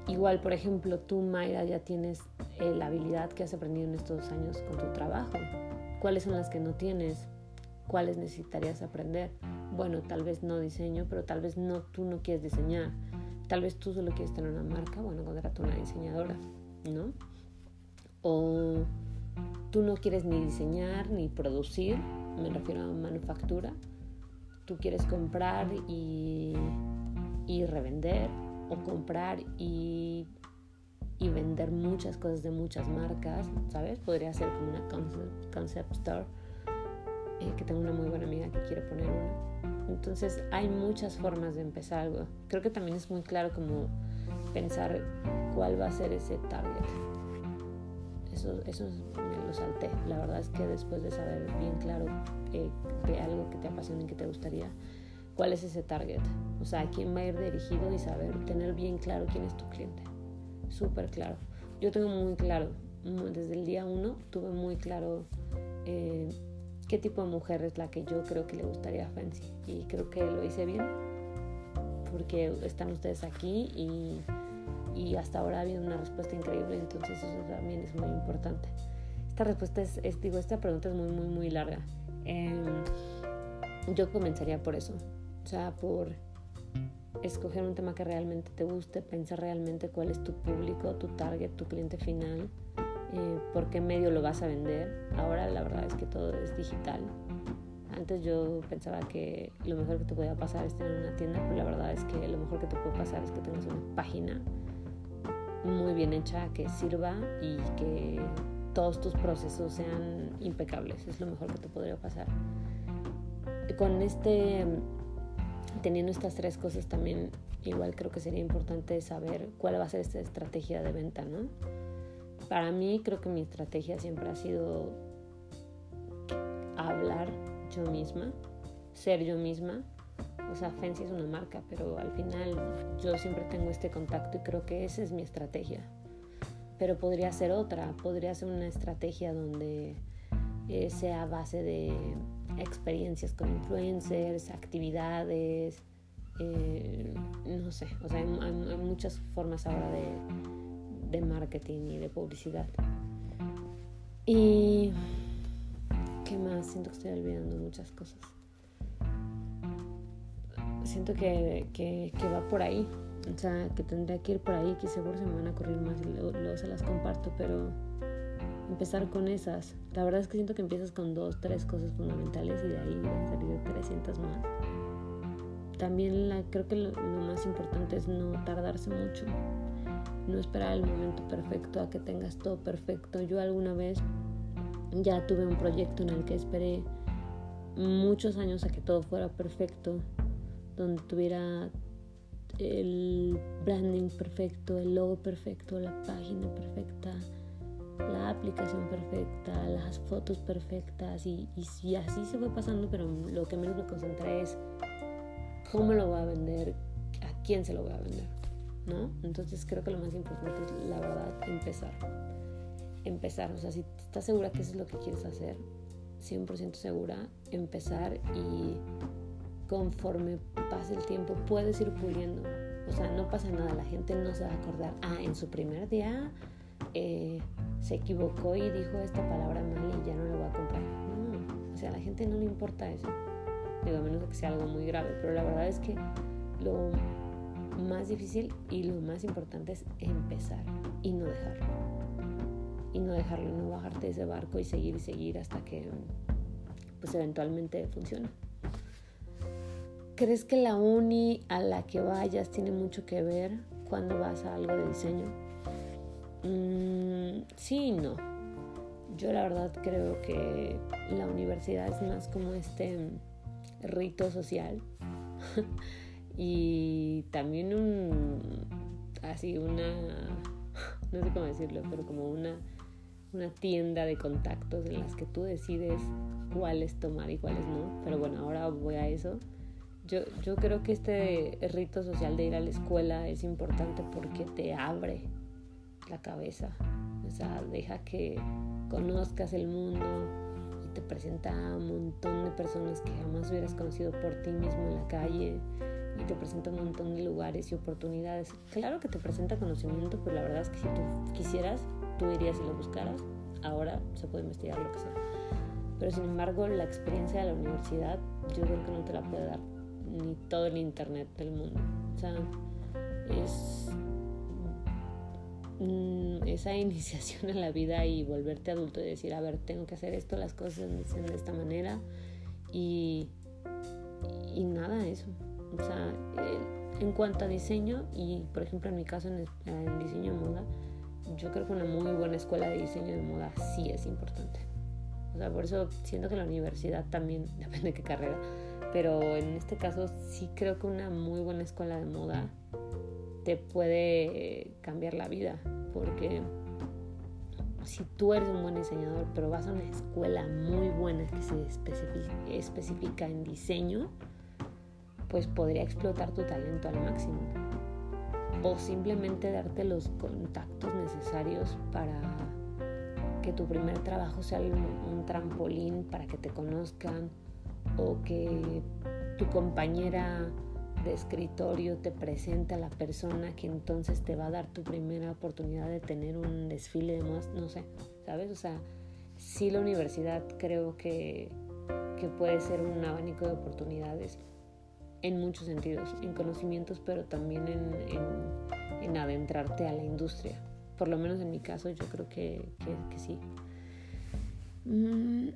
igual, 0.07 0.41
por 0.41 0.51
ejemplo, 0.51 0.99
tú, 0.99 1.21
Mayra, 1.21 1.63
ya 1.63 1.79
tienes 1.79 2.21
eh, 2.59 2.73
la 2.75 2.87
habilidad 2.87 3.29
que 3.29 3.43
has 3.43 3.53
aprendido 3.53 3.87
en 3.87 3.95
estos 3.95 4.29
años 4.31 4.57
con 4.63 4.77
tu 4.77 4.91
trabajo. 4.91 5.37
¿Cuáles 6.01 6.23
son 6.23 6.33
las 6.33 6.49
que 6.49 6.59
no 6.59 6.73
tienes? 6.75 7.27
¿Cuáles 7.87 8.17
necesitarías 8.17 8.81
aprender? 8.81 9.31
Bueno, 9.75 10.01
tal 10.01 10.23
vez 10.23 10.43
no 10.43 10.59
diseño, 10.59 11.05
pero 11.09 11.23
tal 11.23 11.39
vez 11.39 11.57
no, 11.57 11.81
tú 11.81 12.03
no 12.03 12.21
quieres 12.21 12.43
diseñar 12.43 12.91
tal 13.47 13.61
vez 13.61 13.77
tú 13.77 13.93
solo 13.93 14.11
quieres 14.11 14.33
tener 14.33 14.51
una 14.51 14.63
marca, 14.63 15.01
bueno, 15.01 15.23
contrata 15.23 15.63
una 15.63 15.75
diseñadora, 15.75 16.35
¿no? 16.89 17.13
O 18.21 18.83
tú 19.71 19.81
no 19.81 19.95
quieres 19.95 20.25
ni 20.25 20.43
diseñar 20.43 21.09
ni 21.09 21.29
producir, 21.29 21.97
me 22.41 22.49
refiero 22.49 22.83
a 22.83 22.87
manufactura, 22.87 23.73
tú 24.65 24.77
quieres 24.77 25.05
comprar 25.05 25.67
y, 25.87 26.53
y 27.47 27.65
revender 27.65 28.29
o 28.69 28.75
comprar 28.83 29.39
y, 29.57 30.27
y, 31.19 31.29
vender 31.29 31.71
muchas 31.71 32.17
cosas 32.17 32.43
de 32.43 32.51
muchas 32.51 32.87
marcas, 32.89 33.47
¿sabes? 33.69 33.97
Podría 33.99 34.33
ser 34.33 34.49
como 34.49 34.71
una 34.71 34.87
concept, 35.53 35.91
store, 35.93 36.25
eh, 37.39 37.53
que 37.57 37.63
tengo 37.63 37.81
una 37.81 37.91
muy 37.91 38.07
buena 38.07 38.25
amiga 38.25 38.47
que 38.49 38.59
quiere 38.63 38.81
poner 38.83 39.05
una. 39.05 39.87
Entonces 39.89 40.43
hay 40.51 40.67
muchas 40.67 41.15
formas 41.15 41.55
de 41.55 41.61
empezar 41.61 41.99
algo. 41.99 42.25
Creo 42.47 42.61
que 42.61 42.69
también 42.69 42.97
es 42.97 43.09
muy 43.09 43.21
claro 43.21 43.51
como 43.53 43.87
pensar 44.53 45.01
cuál 45.55 45.79
va 45.79 45.87
a 45.87 45.91
ser 45.91 46.11
ese 46.11 46.37
target. 46.49 46.85
Eso, 48.33 48.53
eso 48.65 48.85
me 48.85 49.47
lo 49.47 49.53
salté. 49.53 49.89
La 50.07 50.19
verdad 50.19 50.39
es 50.39 50.49
que 50.49 50.67
después 50.67 51.01
de 51.01 51.11
saber 51.11 51.47
bien 51.59 51.73
claro 51.79 52.05
eh, 52.53 52.69
algo 53.21 53.49
que 53.49 53.57
te 53.57 53.67
apasiona 53.67 54.03
y 54.03 54.05
que 54.05 54.15
te 54.15 54.25
gustaría, 54.25 54.67
cuál 55.35 55.53
es 55.53 55.63
ese 55.63 55.83
target. 55.83 56.19
O 56.61 56.65
sea, 56.65 56.81
a 56.81 56.89
quién 56.89 57.15
va 57.15 57.21
a 57.21 57.25
ir 57.25 57.39
dirigido 57.39 57.93
y 57.93 57.99
saber, 57.99 58.45
tener 58.45 58.73
bien 58.73 58.97
claro 58.97 59.25
quién 59.31 59.45
es 59.45 59.55
tu 59.55 59.67
cliente. 59.69 60.03
Súper 60.69 61.07
claro. 61.07 61.35
Yo 61.79 61.91
tengo 61.91 62.09
muy 62.09 62.35
claro, 62.35 62.69
desde 63.03 63.53
el 63.53 63.65
día 63.65 63.85
uno 63.85 64.15
tuve 64.31 64.49
muy 64.49 64.75
claro 64.75 65.25
eh, 65.85 66.29
qué 66.87 66.97
tipo 66.97 67.21
de 67.23 67.29
mujer 67.29 67.61
es 67.63 67.77
la 67.77 67.89
que 67.89 68.03
yo 68.03 68.23
creo 68.23 68.47
que 68.47 68.55
le 68.55 68.63
gustaría 68.63 69.07
a 69.07 69.09
Fancy. 69.09 69.43
Y 69.65 69.83
creo 69.83 70.09
que 70.09 70.25
lo 70.25 70.43
hice 70.43 70.65
bien, 70.65 70.85
porque 72.11 72.53
están 72.63 72.91
ustedes 72.91 73.23
aquí 73.23 73.69
y, 73.75 74.21
y 74.95 75.15
hasta 75.15 75.39
ahora 75.39 75.59
ha 75.59 75.61
habido 75.61 75.81
una 75.81 75.97
respuesta 75.97 76.35
increíble, 76.35 76.77
entonces 76.77 77.17
eso 77.17 77.39
también 77.49 77.81
es 77.81 77.95
muy 77.95 78.09
importante. 78.09 78.69
Esta 79.27 79.43
respuesta 79.43 79.81
es, 79.81 80.21
digo, 80.21 80.37
esta 80.37 80.59
pregunta 80.59 80.89
es 80.89 80.95
muy, 80.95 81.09
muy, 81.09 81.27
muy 81.27 81.49
larga. 81.49 81.79
Em, 82.25 82.65
yo 83.93 84.11
comenzaría 84.11 84.61
por 84.61 84.75
eso, 84.75 84.93
o 85.43 85.47
sea, 85.47 85.75
por 85.75 86.11
escoger 87.23 87.63
un 87.63 87.75
tema 87.75 87.93
que 87.93 88.03
realmente 88.03 88.51
te 88.55 88.63
guste, 88.63 89.01
pensar 89.01 89.39
realmente 89.39 89.89
cuál 89.89 90.09
es 90.09 90.23
tu 90.23 90.33
público, 90.33 90.95
tu 90.95 91.07
target, 91.09 91.51
tu 91.51 91.65
cliente 91.65 91.97
final, 91.97 92.49
eh, 93.13 93.39
por 93.53 93.69
qué 93.69 93.81
medio 93.81 94.11
lo 94.11 94.21
vas 94.21 94.41
a 94.41 94.47
vender. 94.47 95.09
Ahora 95.17 95.47
la 95.49 95.63
verdad 95.63 95.85
es 95.85 95.95
que 95.95 96.05
todo 96.05 96.33
es 96.33 96.55
digital. 96.55 96.99
Antes 97.95 98.23
yo 98.23 98.61
pensaba 98.69 98.99
que 98.99 99.51
lo 99.65 99.75
mejor 99.75 99.97
que 99.97 100.05
te 100.05 100.15
podía 100.15 100.35
pasar 100.35 100.65
es 100.65 100.75
tener 100.75 100.99
una 100.99 101.15
tienda, 101.15 101.39
pero 101.43 101.55
la 101.55 101.63
verdad 101.63 101.91
es 101.91 102.03
que 102.05 102.27
lo 102.27 102.37
mejor 102.37 102.59
que 102.59 102.67
te 102.67 102.75
puede 102.75 102.95
pasar 102.95 103.23
es 103.23 103.31
que 103.31 103.39
tengas 103.39 103.65
una 103.65 103.95
página 103.95 104.39
muy 105.63 105.93
bien 105.93 106.13
hecha, 106.13 106.47
que 106.53 106.69
sirva 106.69 107.15
y 107.41 107.57
que 107.75 108.21
todos 108.73 109.01
tus 109.01 109.13
procesos 109.13 109.73
sean 109.73 110.29
impecables. 110.39 111.07
Es 111.07 111.19
lo 111.19 111.25
mejor 111.25 111.47
que 111.47 111.57
te 111.57 111.69
podría 111.69 111.95
pasar 111.95 112.27
con 113.75 114.01
este, 114.01 114.65
teniendo 115.81 116.11
estas 116.11 116.35
tres 116.35 116.57
cosas 116.57 116.87
también, 116.87 117.31
igual 117.63 117.95
creo 117.95 118.11
que 118.11 118.19
sería 118.19 118.39
importante 118.39 118.99
saber 119.01 119.49
cuál 119.57 119.79
va 119.79 119.85
a 119.85 119.89
ser 119.89 120.01
esta 120.01 120.19
estrategia 120.19 120.81
de 120.81 120.91
venta, 120.91 121.23
¿no? 121.23 121.47
Para 122.49 122.71
mí 122.71 123.01
creo 123.03 123.19
que 123.21 123.29
mi 123.29 123.41
estrategia 123.41 123.99
siempre 123.99 124.29
ha 124.29 124.35
sido 124.35 124.91
hablar 126.77 127.29
yo 127.75 127.89
misma, 127.91 128.31
ser 128.93 129.23
yo 129.23 129.35
misma. 129.35 129.83
O 130.51 130.55
sea, 130.55 130.71
Fancy 130.71 131.03
es 131.03 131.11
una 131.11 131.27
marca, 131.27 131.61
pero 131.69 131.97
al 131.97 132.11
final 132.11 132.55
yo 133.03 133.17
siempre 133.17 133.43
tengo 133.49 133.69
este 133.69 133.91
contacto 133.91 134.37
y 134.37 134.41
creo 134.41 134.65
que 134.65 134.85
esa 134.85 135.03
es 135.03 135.11
mi 135.11 135.21
estrategia. 135.21 135.81
Pero 136.79 136.97
podría 136.97 137.31
ser 137.31 137.51
otra, 137.51 137.91
podría 138.01 138.33
ser 138.33 138.49
una 138.49 138.67
estrategia 138.67 139.33
donde 139.33 139.95
eh, 140.69 140.89
sea 140.89 141.25
base 141.25 141.63
de 141.63 141.91
experiencias 142.59 143.33
con 143.33 143.49
influencers, 143.49 144.49
actividades, 144.51 145.83
eh, 146.39 147.13
no 147.45 147.71
sé, 147.71 147.87
o 148.03 148.07
sea, 148.07 148.19
hay, 148.19 148.77
muchas 148.77 149.19
formas 149.33 149.65
ahora 149.65 149.91
de, 149.91 150.66
de, 151.09 151.21
marketing 151.21 151.89
y 151.89 151.97
de 151.97 152.09
publicidad. 152.09 152.67
Y, 154.25 154.91
¿qué 156.25 156.37
más? 156.37 156.67
Siento 156.67 156.89
que 156.89 156.97
estoy 156.97 157.11
olvidando 157.11 157.57
muchas 157.57 157.91
cosas. 157.91 158.19
Siento 160.83 161.13
que, 161.13 161.67
que, 161.73 162.13
que 162.17 162.29
va 162.29 162.47
por 162.47 162.61
ahí, 162.61 162.87
o 163.33 163.37
sea, 163.37 163.69
que 163.75 163.83
tendría 163.83 164.19
que 164.19 164.33
ir 164.33 164.39
por 164.39 164.55
ahí, 164.55 164.75
que 164.79 164.87
seguro 164.87 165.17
se 165.17 165.25
me 165.25 165.35
van 165.35 165.47
a 165.47 165.55
correr 165.55 165.79
más 165.81 166.01
y 166.01 166.05
luego 166.05 166.57
se 166.57 166.67
las 166.67 166.81
comparto, 166.81 167.33
pero 167.37 167.71
empezar 168.69 169.09
con 169.09 169.27
esas. 169.27 169.75
La 169.93 170.03
verdad 170.03 170.21
es 170.21 170.27
que 170.27 170.33
siento 170.33 170.53
que 170.55 170.61
empiezas 170.61 170.91
con 170.91 171.13
dos, 171.13 171.39
tres 171.41 171.65
cosas 171.65 171.91
fundamentales 171.93 172.61
y 172.63 172.67
de 172.67 172.77
ahí 172.77 172.99
van 173.03 173.23
a 173.23 173.27
salir 173.27 173.63
300 173.63 174.19
más. 174.19 174.37
También 175.77 176.29
la, 176.29 176.41
creo 176.49 176.67
que 176.67 176.75
lo, 176.75 176.91
más 177.27 177.45
importante 177.45 177.97
es 177.97 178.07
no 178.07 178.43
tardarse 178.45 178.89
mucho, 178.89 179.25
no 180.27 180.39
esperar 180.39 180.73
el 180.73 180.85
momento 180.85 181.27
perfecto 181.27 181.81
a 181.81 181.89
que 181.89 181.99
tengas 181.99 182.37
todo 182.37 182.57
perfecto. 182.57 183.21
Yo 183.21 183.39
alguna 183.39 183.73
vez 183.73 183.99
ya 184.91 185.25
tuve 185.27 185.45
un 185.45 185.57
proyecto 185.57 186.03
en 186.03 186.09
el 186.09 186.25
que 186.25 186.35
esperé 186.35 186.83
muchos 187.75 188.37
años 188.37 188.63
a 188.63 188.69
que 188.69 188.81
todo 188.81 189.03
fuera 189.03 189.29
perfecto, 189.29 189.97
donde 190.75 191.01
tuviera 191.03 191.69
el 192.59 193.39
branding 193.65 194.09
perfecto, 194.09 194.79
el 194.79 194.95
logo 194.95 195.17
perfecto, 195.17 195.79
la 195.79 196.01
página 196.03 196.53
perfecta, 196.55 197.13
la 197.99 198.29
aplicación 198.29 198.89
perfecta, 198.89 199.67
las 199.69 199.99
fotos 199.99 200.39
perfectas 200.39 201.25
y, 201.25 201.47
así 201.95 202.25
se 202.25 202.37
fue 202.37 202.49
pasando, 202.49 202.89
pero 202.89 203.07
lo 203.31 203.45
que 203.45 203.57
menos 203.57 203.75
me 203.75 203.85
concentré 203.85 204.41
es 204.41 204.57
cómo 205.71 205.93
lo 205.93 206.07
voy 206.07 206.19
a 206.19 206.25
vender, 206.25 206.73
a 207.21 207.43
quién 207.43 207.63
se 207.63 207.73
lo 207.73 207.83
voy 207.83 207.91
a 207.91 207.97
vender, 207.97 208.27
¿no? 208.87 209.11
Entonces 209.23 209.65
creo 209.65 209.83
que 209.83 209.91
lo 209.91 209.99
más 209.99 210.13
importante 210.13 210.63
es, 210.65 210.89
la 210.89 210.99
verdad, 210.99 211.39
empezar. 211.47 211.93
Empezar, 213.03 213.51
o 213.51 213.57
sea, 213.57 213.71
si 213.71 213.81
estás 213.97 214.25
segura 214.25 214.51
que 214.51 214.61
eso 214.61 214.71
es 214.71 214.77
lo 214.77 214.85
que 214.87 214.97
quieres 214.97 215.23
hacer, 215.25 215.57
100% 216.21 216.73
segura, 216.73 217.29
empezar 217.51 218.19
y 218.35 218.75
conforme 219.69 220.39
pase 220.69 220.95
el 220.95 221.05
tiempo 221.05 221.35
puedes 221.47 221.79
ir 221.81 221.93
puliendo. 221.93 222.41
O 222.87 222.91
sea, 222.91 223.11
no 223.15 223.27
pasa 223.27 223.49
nada, 223.49 223.73
la 223.73 223.85
gente 223.85 224.15
no 224.15 224.33
se 224.33 224.43
va 224.43 224.51
a 224.51 224.55
acordar, 224.55 224.93
ah, 225.01 225.17
en 225.21 225.35
su 225.35 225.47
primer 225.49 225.89
día 225.89 226.31
eh, 226.93 227.39
se 227.81 227.95
equivocó 227.95 228.55
y 228.55 228.69
dijo 228.69 228.97
esta 228.97 229.27
palabra 229.27 229.61
mal 229.61 230.01
y 230.01 230.07
ya 230.07 230.15
no 230.15 230.23
lo 230.25 230.37
voy 230.37 230.47
a 230.47 230.51
comprar. 230.53 230.81
No, 230.81 231.73
o 231.73 231.77
sea, 231.77 231.89
a 231.89 231.91
la 231.93 231.99
gente 231.99 232.25
no 232.25 232.37
le 232.37 232.45
importa 232.45 232.89
eso. 232.89 233.07
Digo, 233.85 233.97
a 233.97 234.01
menos 234.01 234.23
que 234.23 234.33
sea 234.33 234.49
algo 234.49 234.67
muy 234.67 234.85
grave, 234.85 235.17
pero 235.21 235.33
la 235.33 235.43
verdad 235.43 235.67
es 235.67 235.79
que 235.79 235.95
lo 236.63 236.91
más 237.77 238.09
difícil 238.09 238.53
y 238.69 238.83
lo 238.83 239.01
más 239.01 239.23
importante 239.23 239.73
es 239.73 239.85
empezar 239.99 240.63
y 241.03 241.11
no 241.11 241.25
dejarlo. 241.25 241.65
Y 242.93 242.99
no 242.99 243.13
dejarlo, 243.13 243.49
no 243.49 243.69
bajarte 243.69 244.07
de 244.07 244.11
ese 244.11 244.25
barco 244.25 244.59
y 244.59 244.63
seguir 244.63 244.95
y 244.95 244.99
seguir 244.99 245.37
hasta 245.37 245.63
que 245.63 245.87
pues 246.99 247.13
eventualmente 247.13 247.87
funcione. 247.87 248.29
¿Crees 250.15 250.45
que 250.45 250.57
la 250.57 250.75
uni 250.75 251.41
a 251.47 251.59
la 251.59 251.83
que 251.83 252.01
vayas 252.01 252.49
tiene 252.49 252.71
mucho 252.71 253.05
que 253.05 253.21
ver 253.21 253.51
cuando 253.87 254.17
vas 254.17 254.45
a 254.45 254.55
algo 254.55 254.75
de 254.75 254.87
diseño? 254.87 255.25
Mm, 256.43 257.43
sí 257.55 257.91
no. 257.91 258.15
Yo 259.15 259.31
la 259.31 259.43
verdad 259.43 259.71
creo 259.83 260.21
que 260.21 260.75
la 261.15 261.27
universidad 261.27 261.87
es 261.87 262.01
más 262.01 262.27
como 262.29 262.53
este 262.53 263.11
rito 263.81 264.31
social 264.31 264.81
y 266.37 267.25
también 267.31 267.73
un 267.73 268.39
así 269.23 269.57
una 269.57 270.29
no 271.11 271.23
sé 271.23 271.29
cómo 271.33 271.45
decirlo 271.45 271.81
pero 271.89 272.05
como 272.05 272.29
una 272.29 272.55
una 273.33 273.49
tienda 273.49 274.05
de 274.05 274.15
contactos 274.15 274.85
en 274.85 274.99
las 275.01 275.15
que 275.15 275.25
tú 275.25 275.43
decides 275.43 275.99
cuáles 276.53 276.95
tomar 276.95 277.29
y 277.29 277.37
cuáles 277.37 277.65
no. 277.67 278.01
Pero 278.03 278.17
bueno 278.17 278.39
ahora 278.41 278.69
voy 278.69 278.95
a 278.95 279.07
eso. 279.07 279.37
Yo, 280.07 280.19
yo 280.41 280.55
creo 280.55 280.83
que 280.83 280.93
este 280.93 281.57
rito 281.73 282.01
social 282.01 282.37
de 282.37 282.45
ir 282.45 282.55
a 282.55 282.61
la 282.61 282.69
escuela 282.69 283.27
es 283.27 283.43
importante 283.43 284.03
porque 284.13 284.45
te 284.45 284.73
abre 284.73 285.21
la 286.09 286.21
cabeza. 286.21 286.69
O 287.27 287.31
sea, 287.31 287.61
deja 287.69 287.99
que 287.99 288.39
conozcas 288.89 289.51
el 289.51 289.67
mundo 289.67 290.05
y 290.85 290.87
te 290.93 291.01
presenta 291.01 291.51
a 291.51 291.75
un 291.75 291.87
montón 291.87 292.45
de 292.45 292.51
personas 292.51 293.01
que 293.01 293.11
jamás 293.11 293.49
hubieras 293.49 293.75
conocido 293.75 294.11
por 294.11 294.41
ti 294.43 294.51
mismo 294.51 294.81
en 294.87 294.95
la 294.95 295.07
calle 295.09 295.59
y 296.19 296.23
te 296.23 296.35
presenta 296.35 296.69
un 296.69 296.77
montón 296.77 297.15
de 297.15 297.23
lugares 297.23 297.71
y 297.71 297.75
oportunidades. 297.75 298.53
Claro 298.71 298.99
que 298.99 299.07
te 299.07 299.19
presenta 299.19 299.57
conocimiento, 299.57 300.19
pero 300.23 300.35
la 300.35 300.41
verdad 300.41 300.61
es 300.61 300.69
que 300.69 300.77
si 300.77 300.87
tú 300.87 301.33
quisieras, 301.33 301.81
tú 302.17 302.29
irías 302.31 302.57
y 302.57 302.63
lo 302.63 302.73
buscaras. 302.73 303.23
Ahora 303.63 303.99
se 304.15 304.27
puede 304.27 304.43
investigar 304.43 304.79
lo 304.79 304.91
que 304.91 304.99
sea. 304.99 305.13
Pero 305.99 306.11
sin 306.11 306.23
embargo, 306.23 306.67
la 306.67 306.83
experiencia 306.83 307.41
de 307.41 307.47
la 307.47 307.53
universidad 307.53 308.19
yo 308.55 308.63
creo 308.63 308.85
que 308.85 308.91
no 308.91 309.03
te 309.03 309.13
la 309.13 309.21
puede 309.21 309.45
dar 309.45 309.59
ni 310.11 310.35
todo 310.49 310.67
el 310.67 310.77
internet 310.77 311.27
del 311.37 311.51
mundo. 311.51 311.79
O 312.15 312.19
sea, 312.19 312.35
es 313.43 313.89
mm, 315.79 316.47
esa 316.47 316.73
iniciación 316.75 317.51
a 317.51 317.55
la 317.55 317.71
vida 317.71 318.05
y 318.05 318.23
volverte 318.23 318.71
adulto 318.71 319.01
y 319.01 319.05
decir, 319.05 319.33
a 319.33 319.41
ver, 319.41 319.57
tengo 319.57 319.85
que 319.85 319.95
hacer 319.95 320.13
esto, 320.13 320.37
las 320.37 320.53
cosas 320.53 320.89
se 321.05 321.21
de 321.21 321.35
esta 321.35 321.53
manera 321.53 321.99
y, 322.71 323.27
y 324.53 324.63
nada, 324.63 325.07
eso. 325.07 325.25
O 325.73 325.83
sea, 325.83 326.13
en 326.99 327.11
cuanto 327.11 327.45
a 327.45 327.47
diseño 327.47 328.05
y 328.13 328.43
por 328.53 328.63
ejemplo 328.63 328.89
en 328.89 328.97
mi 328.97 329.05
caso 329.05 329.27
en, 329.27 329.45
en 329.65 329.99
diseño 329.99 330.33
de 330.33 330.39
moda, 330.39 330.63
yo 331.37 331.51
creo 331.51 331.67
que 331.67 331.73
una 331.73 331.83
muy 331.83 332.11
buena 332.13 332.35
escuela 332.35 332.69
de 332.69 332.77
diseño 332.77 333.15
de 333.15 333.21
moda 333.21 333.51
sí 333.75 333.89
es 333.89 334.05
importante. 334.05 334.59
O 335.35 335.37
sea, 335.37 335.51
por 335.51 335.65
eso 335.65 335.89
siento 336.03 336.29
que 336.29 336.35
la 336.35 336.45
universidad 336.45 337.05
también, 337.09 337.45
depende 337.59 337.91
de 337.91 337.93
qué 337.93 338.03
carrera, 338.03 338.37
pero 338.93 339.21
en 339.21 339.55
este 339.55 339.77
caso 339.77 340.07
sí 340.29 340.49
creo 340.55 340.79
que 340.79 340.87
una 340.87 341.09
muy 341.09 341.41
buena 341.41 341.63
escuela 341.63 341.97
de 341.97 342.05
moda 342.05 342.49
te 343.43 343.55
puede 343.55 344.71
cambiar 344.81 345.13
la 345.13 345.27
vida, 345.27 345.59
porque 345.93 346.41
si 347.83 348.03
tú 348.03 348.33
eres 348.33 348.49
un 348.49 348.63
buen 348.63 348.75
diseñador, 348.75 349.27
pero 349.33 349.49
vas 349.49 349.67
a 349.67 349.71
una 349.71 349.83
escuela 349.83 350.45
muy 350.47 350.89
buena 350.89 351.25
que 351.27 351.41
se 351.41 351.55
especifica 352.57 353.25
en 353.25 353.43
diseño, 353.43 354.09
pues 355.29 355.47
podría 355.47 355.83
explotar 355.83 356.31
tu 356.31 356.43
talento 356.43 356.89
al 356.89 356.99
máximo. 357.01 357.39
O 358.63 358.77
simplemente 358.77 359.51
darte 359.51 359.83
los 359.83 360.09
contactos 360.19 360.93
necesarios 360.95 361.77
para 361.91 362.21
que 363.41 363.53
tu 363.53 363.65
primer 363.65 363.99
trabajo 363.99 364.43
sea 364.43 364.59
un, 364.59 365.25
trampolín 365.25 366.05
para 366.05 366.25
que 366.25 366.37
te 366.37 366.49
conozcan 366.49 367.29
o 367.97 368.17
que 368.23 368.81
tu 369.37 369.45
compañera 369.47 370.49
de 371.03 371.13
escritorio 371.13 371.97
te 371.97 372.11
presente 372.11 372.75
a 372.75 372.77
la 372.77 372.89
persona 372.89 373.53
que 373.55 373.67
entonces 373.67 374.21
te 374.21 374.35
va 374.35 374.47
a 374.47 374.51
dar 374.51 374.67
tu 374.67 374.83
primera 374.83 375.31
oportunidad 375.31 375.87
de 375.87 375.99
tener 375.99 376.37
un 376.37 376.69
desfile 376.69 377.17
de 377.17 377.23
modas, 377.23 377.49
no 377.55 377.67
sé, 377.67 377.83
¿sabes? 378.25 378.51
O 378.51 378.55
sea, 378.55 378.79
sí 379.37 379.69
la 379.69 379.81
universidad 379.81 380.43
creo 380.57 380.95
que, 380.97 381.49
que 382.19 382.27
puede 382.27 382.59
ser 382.61 382.81
un 382.81 383.03
abanico 383.03 383.47
de 383.47 383.53
oportunidades 383.53 384.39
en 385.21 385.39
muchos 385.39 385.65
sentidos, 385.65 386.15
en 386.21 386.33
conocimientos, 386.33 387.01
pero 387.05 387.25
también 387.25 387.67
en, 387.67 389.03
en 389.03 389.17
adentrarte 389.17 389.87
a 389.87 389.93
la 389.93 390.03
industria 390.03 390.59
por 390.97 391.07
lo 391.07 391.17
menos 391.17 391.39
en 391.39 391.51
mi 391.51 391.59
caso 391.59 391.89
yo 391.89 392.05
creo 392.07 392.27
que, 392.27 392.69
que, 393.09 393.19
sí. 393.19 393.37
Mm. 394.85 395.49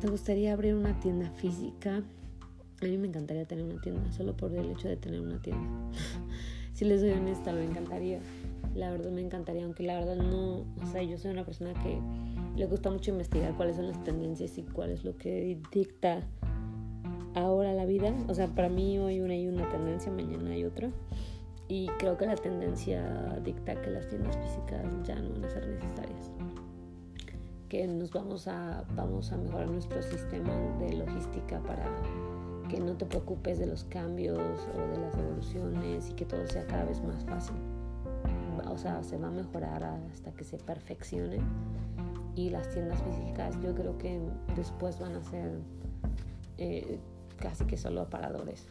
¿Te 0.00 0.08
gustaría 0.08 0.54
abrir 0.54 0.74
una 0.74 0.98
tienda 0.98 1.30
física? 1.30 2.02
A 2.80 2.84
mí 2.86 2.96
me 2.96 3.08
encantaría 3.08 3.44
tener 3.44 3.64
una 3.64 3.80
tienda, 3.82 4.10
solo 4.12 4.34
por 4.34 4.54
el 4.54 4.70
hecho 4.70 4.88
de 4.88 4.96
tener 4.96 5.20
una 5.20 5.40
tienda. 5.42 5.68
si 6.72 6.86
les 6.86 7.02
soy 7.02 7.10
honesta, 7.10 7.52
me 7.52 7.64
encantaría. 7.64 8.20
La 8.74 8.90
verdad 8.90 9.10
me 9.10 9.20
encantaría, 9.20 9.64
aunque 9.64 9.82
la 9.82 9.96
verdad 9.96 10.16
no, 10.16 10.60
o 10.60 10.86
sea, 10.90 11.02
yo 11.02 11.18
soy 11.18 11.32
una 11.32 11.44
persona 11.44 11.74
que 11.74 11.98
le 12.56 12.66
gusta 12.66 12.90
mucho 12.90 13.10
investigar 13.10 13.54
cuáles 13.56 13.76
son 13.76 13.88
las 13.88 14.02
tendencias 14.04 14.56
y 14.56 14.62
cuál 14.62 14.90
es 14.90 15.04
lo 15.04 15.18
que 15.18 15.58
dicta 15.70 16.22
ahora 17.34 17.72
la 17.72 17.84
vida. 17.84 18.14
O 18.28 18.34
sea, 18.34 18.48
para 18.48 18.68
mí 18.68 18.98
hoy 18.98 19.20
una 19.20 19.34
hay 19.34 19.48
una 19.48 19.68
tendencia, 19.70 20.10
mañana 20.12 20.50
hay 20.50 20.64
otra. 20.64 20.90
Y 21.68 21.86
creo 21.98 22.16
que 22.16 22.26
la 22.26 22.34
tendencia 22.34 23.38
dicta 23.44 23.80
que 23.80 23.90
las 23.90 24.08
tiendas 24.08 24.36
físicas 24.36 24.84
ya 25.04 25.14
no 25.16 25.30
van 25.30 25.44
a 25.44 25.50
ser 25.50 25.68
necesarias. 25.68 26.32
Que 27.68 27.86
nos 27.86 28.10
vamos 28.10 28.48
a, 28.48 28.84
vamos 28.96 29.30
a 29.30 29.36
mejorar 29.36 29.70
nuestro 29.70 30.02
sistema 30.02 30.52
de 30.80 30.94
logística 30.94 31.60
para 31.60 31.84
que 32.68 32.80
no 32.80 32.96
te 32.96 33.06
preocupes 33.06 33.58
de 33.58 33.66
los 33.66 33.84
cambios 33.84 34.38
o 34.38 34.90
de 34.90 34.98
las 34.98 35.16
evoluciones 35.16 36.10
y 36.10 36.14
que 36.14 36.24
todo 36.24 36.44
sea 36.48 36.66
cada 36.66 36.84
vez 36.84 37.02
más 37.04 37.24
fácil. 37.24 37.56
O 38.68 38.76
sea, 38.76 39.02
se 39.04 39.16
va 39.16 39.28
a 39.28 39.30
mejorar 39.30 39.84
hasta 40.12 40.32
que 40.32 40.42
se 40.42 40.58
perfeccione. 40.58 41.38
Y 42.34 42.50
las 42.50 42.68
tiendas 42.70 43.00
físicas 43.02 43.56
yo 43.62 43.74
creo 43.74 43.96
que 43.98 44.20
después 44.56 44.98
van 44.98 45.14
a 45.14 45.22
ser 45.22 45.60
eh, 46.58 46.98
casi 47.40 47.64
que 47.64 47.76
solo 47.76 48.02
aparadores, 48.02 48.66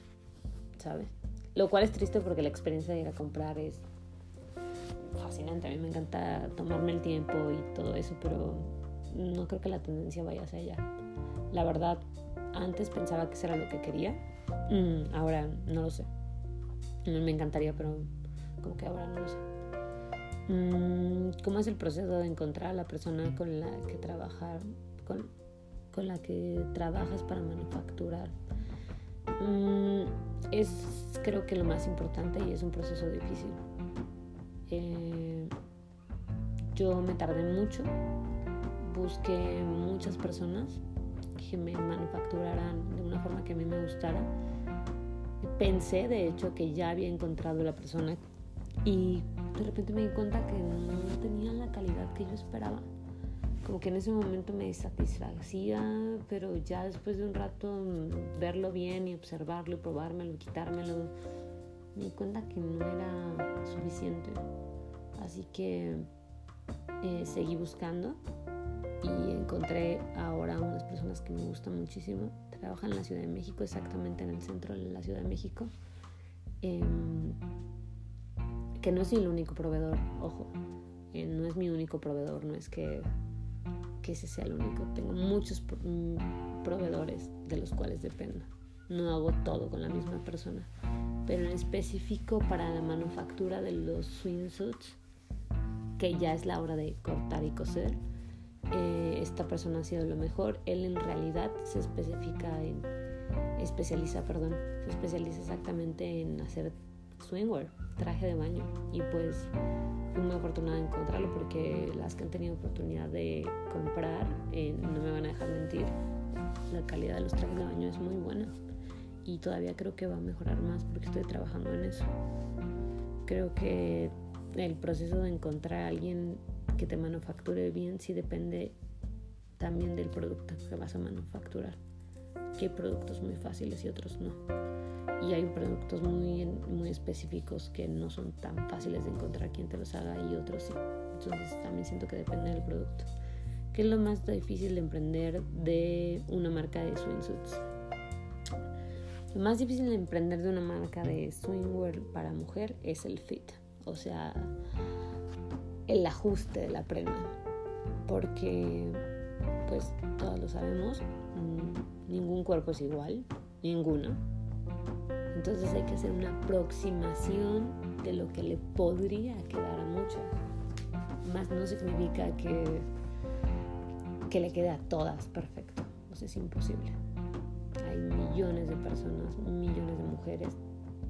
¿sabes? 0.77 1.07
Lo 1.55 1.69
cual 1.69 1.83
es 1.83 1.91
triste 1.91 2.21
porque 2.21 2.41
la 2.41 2.49
experiencia 2.49 2.93
de 2.93 3.01
ir 3.01 3.07
a 3.07 3.11
comprar 3.11 3.57
es 3.57 3.79
fascinante. 5.21 5.67
A 5.67 5.71
mí 5.71 5.77
me 5.77 5.89
encanta 5.89 6.47
tomarme 6.55 6.93
el 6.93 7.01
tiempo 7.01 7.33
y 7.51 7.73
todo 7.73 7.95
eso, 7.95 8.15
pero 8.21 8.53
no 9.15 9.47
creo 9.47 9.59
que 9.59 9.69
la 9.69 9.79
tendencia 9.79 10.23
vaya 10.23 10.43
hacia 10.43 10.59
allá. 10.59 10.75
La 11.51 11.63
verdad, 11.63 11.97
antes 12.53 12.89
pensaba 12.89 13.27
que 13.27 13.33
eso 13.33 13.47
era 13.47 13.57
lo 13.57 13.67
que 13.69 13.81
quería. 13.81 14.13
Mm, 14.69 15.13
ahora 15.13 15.47
no 15.67 15.81
lo 15.83 15.89
sé. 15.89 16.05
Me 17.05 17.31
encantaría, 17.31 17.73
pero 17.73 17.97
como 18.61 18.77
que 18.77 18.85
ahora 18.85 19.07
no 19.07 19.19
lo 19.19 19.27
sé. 19.27 19.37
Mm, 20.49 21.41
¿Cómo 21.43 21.59
es 21.59 21.67
el 21.67 21.75
proceso 21.75 22.19
de 22.19 22.27
encontrar 22.27 22.71
a 22.71 22.73
la 22.73 22.87
persona 22.87 23.35
con 23.35 23.59
la 23.59 23.69
que 23.87 23.95
trabajar, 23.95 24.61
con, 25.05 25.27
con 25.99 26.07
la 26.07 26.17
que 26.17 26.65
trabajas 26.73 27.23
para 27.23 27.41
manufacturar? 27.41 28.29
Mm, 29.41 30.03
es 30.49 31.19
creo 31.25 31.45
que 31.45 31.57
lo 31.57 31.65
más 31.65 31.87
importante 31.87 32.39
y 32.39 32.53
es 32.53 32.63
un 32.63 32.71
proceso 32.71 33.05
difícil. 33.09 33.49
Eh, 34.71 35.49
yo 36.73 37.01
me 37.01 37.15
tardé 37.15 37.43
mucho, 37.43 37.83
busqué 38.95 39.61
muchas 39.61 40.15
personas 40.15 40.79
que 41.35 41.57
me 41.57 41.73
manufacturaran 41.73 42.95
de 42.95 43.01
una 43.01 43.19
forma 43.19 43.43
que 43.43 43.51
a 43.51 43.57
mí 43.57 43.65
me 43.65 43.81
gustara. 43.81 44.21
Pensé 45.57 46.07
de 46.07 46.29
hecho 46.29 46.55
que 46.55 46.71
ya 46.71 46.91
había 46.91 47.09
encontrado 47.09 47.61
la 47.61 47.75
persona 47.75 48.15
y 48.85 49.21
de 49.57 49.65
repente 49.65 49.91
me 49.91 50.03
di 50.03 50.13
cuenta 50.13 50.47
que 50.47 50.53
no 50.53 51.19
tenían 51.21 51.59
la 51.59 51.69
calidad 51.73 52.13
que 52.13 52.23
yo 52.23 52.31
esperaba 52.31 52.79
como 53.69 53.79
que 53.79 53.89
en 53.89 53.97
ese 53.97 54.09
momento 54.09 54.51
me 54.51 54.73
satisfacía, 54.73 55.79
pero 56.27 56.57
ya 56.57 56.85
después 56.85 57.19
de 57.19 57.25
un 57.27 57.35
rato 57.35 57.71
mm, 57.71 58.39
verlo 58.39 58.71
bien 58.71 59.07
y 59.07 59.13
observarlo 59.13 59.75
y 59.75 59.77
probármelo 59.77 60.33
y 60.33 60.37
quitármelo, 60.37 61.05
me 61.95 62.05
di 62.05 62.09
cuenta 62.09 62.41
que 62.49 62.59
no 62.59 62.83
era 62.83 63.63
suficiente. 63.67 64.31
Así 65.21 65.45
que 65.53 65.97
eh, 67.03 67.23
seguí 67.27 67.55
buscando 67.55 68.15
y 69.03 69.33
encontré 69.33 69.99
ahora 70.15 70.59
unas 70.59 70.83
personas 70.85 71.21
que 71.21 71.31
me 71.31 71.43
gustan 71.43 71.79
muchísimo. 71.79 72.31
Trabajan 72.59 72.89
en 72.89 72.97
la 72.97 73.03
Ciudad 73.03 73.21
de 73.21 73.27
México, 73.27 73.63
exactamente 73.63 74.23
en 74.23 74.31
el 74.31 74.41
centro 74.41 74.73
de 74.73 74.89
la 74.89 75.03
Ciudad 75.03 75.21
de 75.21 75.27
México. 75.27 75.67
Em, 76.63 77.33
que 78.81 78.91
no 78.91 79.01
es 79.01 79.13
el 79.13 79.27
único 79.27 79.53
proveedor, 79.53 79.99
ojo, 80.23 80.47
eh, 81.13 81.27
no 81.27 81.45
es 81.45 81.55
mi 81.55 81.69
único 81.69 82.01
proveedor, 82.01 82.45
no 82.45 82.55
es 82.55 82.67
que 82.67 83.03
ese 84.11 84.27
sea 84.27 84.45
el 84.45 84.53
único. 84.53 84.83
Tengo 84.93 85.13
muchos 85.13 85.61
mm, 85.61 86.63
proveedores 86.63 87.29
de 87.47 87.57
los 87.57 87.71
cuales 87.71 88.01
dependo. 88.01 88.45
No 88.89 89.09
hago 89.09 89.31
todo 89.43 89.69
con 89.69 89.81
la 89.81 89.89
misma 89.89 90.23
persona. 90.23 90.67
Pero 91.27 91.45
en 91.45 91.51
específico 91.51 92.39
para 92.49 92.73
la 92.73 92.81
manufactura 92.81 93.61
de 93.61 93.71
los 93.71 94.05
swimsuits, 94.07 94.97
que 95.97 96.17
ya 96.17 96.33
es 96.33 96.45
la 96.45 96.59
hora 96.59 96.75
de 96.75 96.95
cortar 97.01 97.43
y 97.43 97.51
coser, 97.51 97.95
eh, 98.73 99.19
esta 99.21 99.47
persona 99.47 99.79
ha 99.79 99.83
sido 99.83 100.05
lo 100.05 100.15
mejor. 100.15 100.59
Él 100.65 100.85
en 100.85 100.95
realidad 100.95 101.51
se 101.63 101.79
especifica 101.79 102.63
en, 102.63 102.81
especializa, 103.59 104.23
perdón, 104.23 104.55
se 104.85 104.89
especializa 104.89 105.39
exactamente 105.39 106.21
en 106.21 106.41
hacer 106.41 106.73
swimwear, 107.19 107.67
traje 107.97 108.27
de 108.27 108.35
baño. 108.35 108.63
Y 108.93 109.01
pues 109.11 109.47
fui 110.13 110.23
muy 110.23 110.35
afortunada 110.35 110.77
de 110.77 110.83
encontrarlo 110.83 111.33
porque 111.33 111.91
las 111.95 112.15
que 112.15 112.23
han 112.23 112.29
tenido 112.29 112.55
oportunidad 112.55 113.09
de 113.09 113.45
comprar 113.71 114.27
eh, 114.51 114.75
no 114.79 115.01
me 115.01 115.11
van 115.11 115.25
a 115.25 115.29
dejar 115.29 115.49
mentir. 115.49 115.85
La 116.73 116.85
calidad 116.85 117.15
de 117.15 117.21
los 117.21 117.33
trajes 117.33 117.57
de 117.57 117.63
baño 117.63 117.87
es 117.87 117.97
muy 117.97 118.15
buena 118.15 118.47
y 119.25 119.37
todavía 119.37 119.75
creo 119.75 119.95
que 119.95 120.07
va 120.07 120.17
a 120.17 120.21
mejorar 120.21 120.61
más 120.61 120.83
porque 120.85 121.07
estoy 121.07 121.23
trabajando 121.23 121.71
en 121.73 121.85
eso. 121.85 122.05
Creo 123.25 123.53
que 123.53 124.09
el 124.55 124.75
proceso 124.75 125.17
de 125.17 125.29
encontrar 125.29 125.81
a 125.81 125.87
alguien 125.87 126.37
que 126.77 126.87
te 126.87 126.97
manufacture 126.97 127.69
bien 127.71 127.99
sí 127.99 128.13
depende 128.13 128.71
también 129.57 129.95
del 129.95 130.09
producto 130.09 130.55
que 130.69 130.75
vas 130.75 130.95
a 130.95 130.99
manufacturar. 130.99 131.75
Que 132.59 132.65
hay 132.65 132.69
productos 132.69 133.21
muy 133.21 133.35
fáciles 133.35 133.85
y 133.85 133.87
otros 133.87 134.19
no 134.19 134.33
y 135.21 135.33
hay 135.33 135.45
productos 135.45 136.01
muy, 136.01 136.45
muy 136.45 136.89
específicos 136.89 137.69
que 137.73 137.87
no 137.87 138.09
son 138.09 138.31
tan 138.33 138.69
fáciles 138.69 139.03
de 139.03 139.11
encontrar 139.11 139.51
quien 139.51 139.67
te 139.67 139.77
los 139.77 139.93
haga 139.95 140.15
y 140.17 140.35
otros 140.35 140.63
sí. 140.63 140.73
Entonces 141.13 141.61
también 141.61 141.85
siento 141.85 142.07
que 142.07 142.17
depende 142.17 142.51
del 142.51 142.63
producto. 142.63 143.03
¿Qué 143.73 143.81
es 143.81 143.87
lo 143.87 143.97
más 143.97 144.25
difícil 144.25 144.75
de 144.75 144.81
emprender 144.81 145.41
de 145.43 146.23
una 146.29 146.49
marca 146.49 146.83
de 146.83 146.95
swimsuits? 146.95 147.59
Lo 149.35 149.41
más 149.41 149.59
difícil 149.59 149.89
de 149.89 149.95
emprender 149.95 150.41
de 150.41 150.49
una 150.49 150.61
marca 150.61 151.03
de 151.03 151.31
swimwear 151.31 151.99
para 152.13 152.33
mujer 152.33 152.75
es 152.83 153.05
el 153.05 153.19
fit, 153.19 153.51
o 153.85 153.95
sea, 153.95 154.33
el 155.87 156.05
ajuste 156.05 156.61
de 156.61 156.69
la 156.69 156.83
prenda. 156.83 157.45
Porque, 158.07 158.91
pues 159.67 159.93
todos 160.17 160.39
lo 160.39 160.47
sabemos, 160.47 161.01
ningún 162.09 162.43
cuerpo 162.43 162.71
es 162.71 162.81
igual, 162.81 163.23
ninguno 163.63 164.15
Entonces 165.35 165.71
hay 165.73 165.83
que 165.83 165.93
hacer 165.93 166.11
una 166.11 166.29
aproximación 166.41 167.67
de 168.03 168.13
lo 168.13 168.27
que 168.33 168.43
le 168.43 168.57
podría 168.75 169.37
quedar 169.43 169.79
a 169.79 169.85
muchas. 169.85 170.21
Más 171.33 171.49
no 171.49 171.65
significa 171.67 172.35
que, 172.37 172.81
que 174.29 174.39
le 174.39 174.51
quede 174.51 174.69
a 174.69 174.77
todas 174.89 175.27
perfecto. 175.27 175.83
Pues 176.09 176.23
es 176.23 176.35
imposible. 176.35 176.91
Hay 177.87 177.97
millones 177.97 178.67
de 178.67 178.75
personas, 178.77 179.37
millones 179.47 179.97
de 179.97 180.03
mujeres 180.03 180.57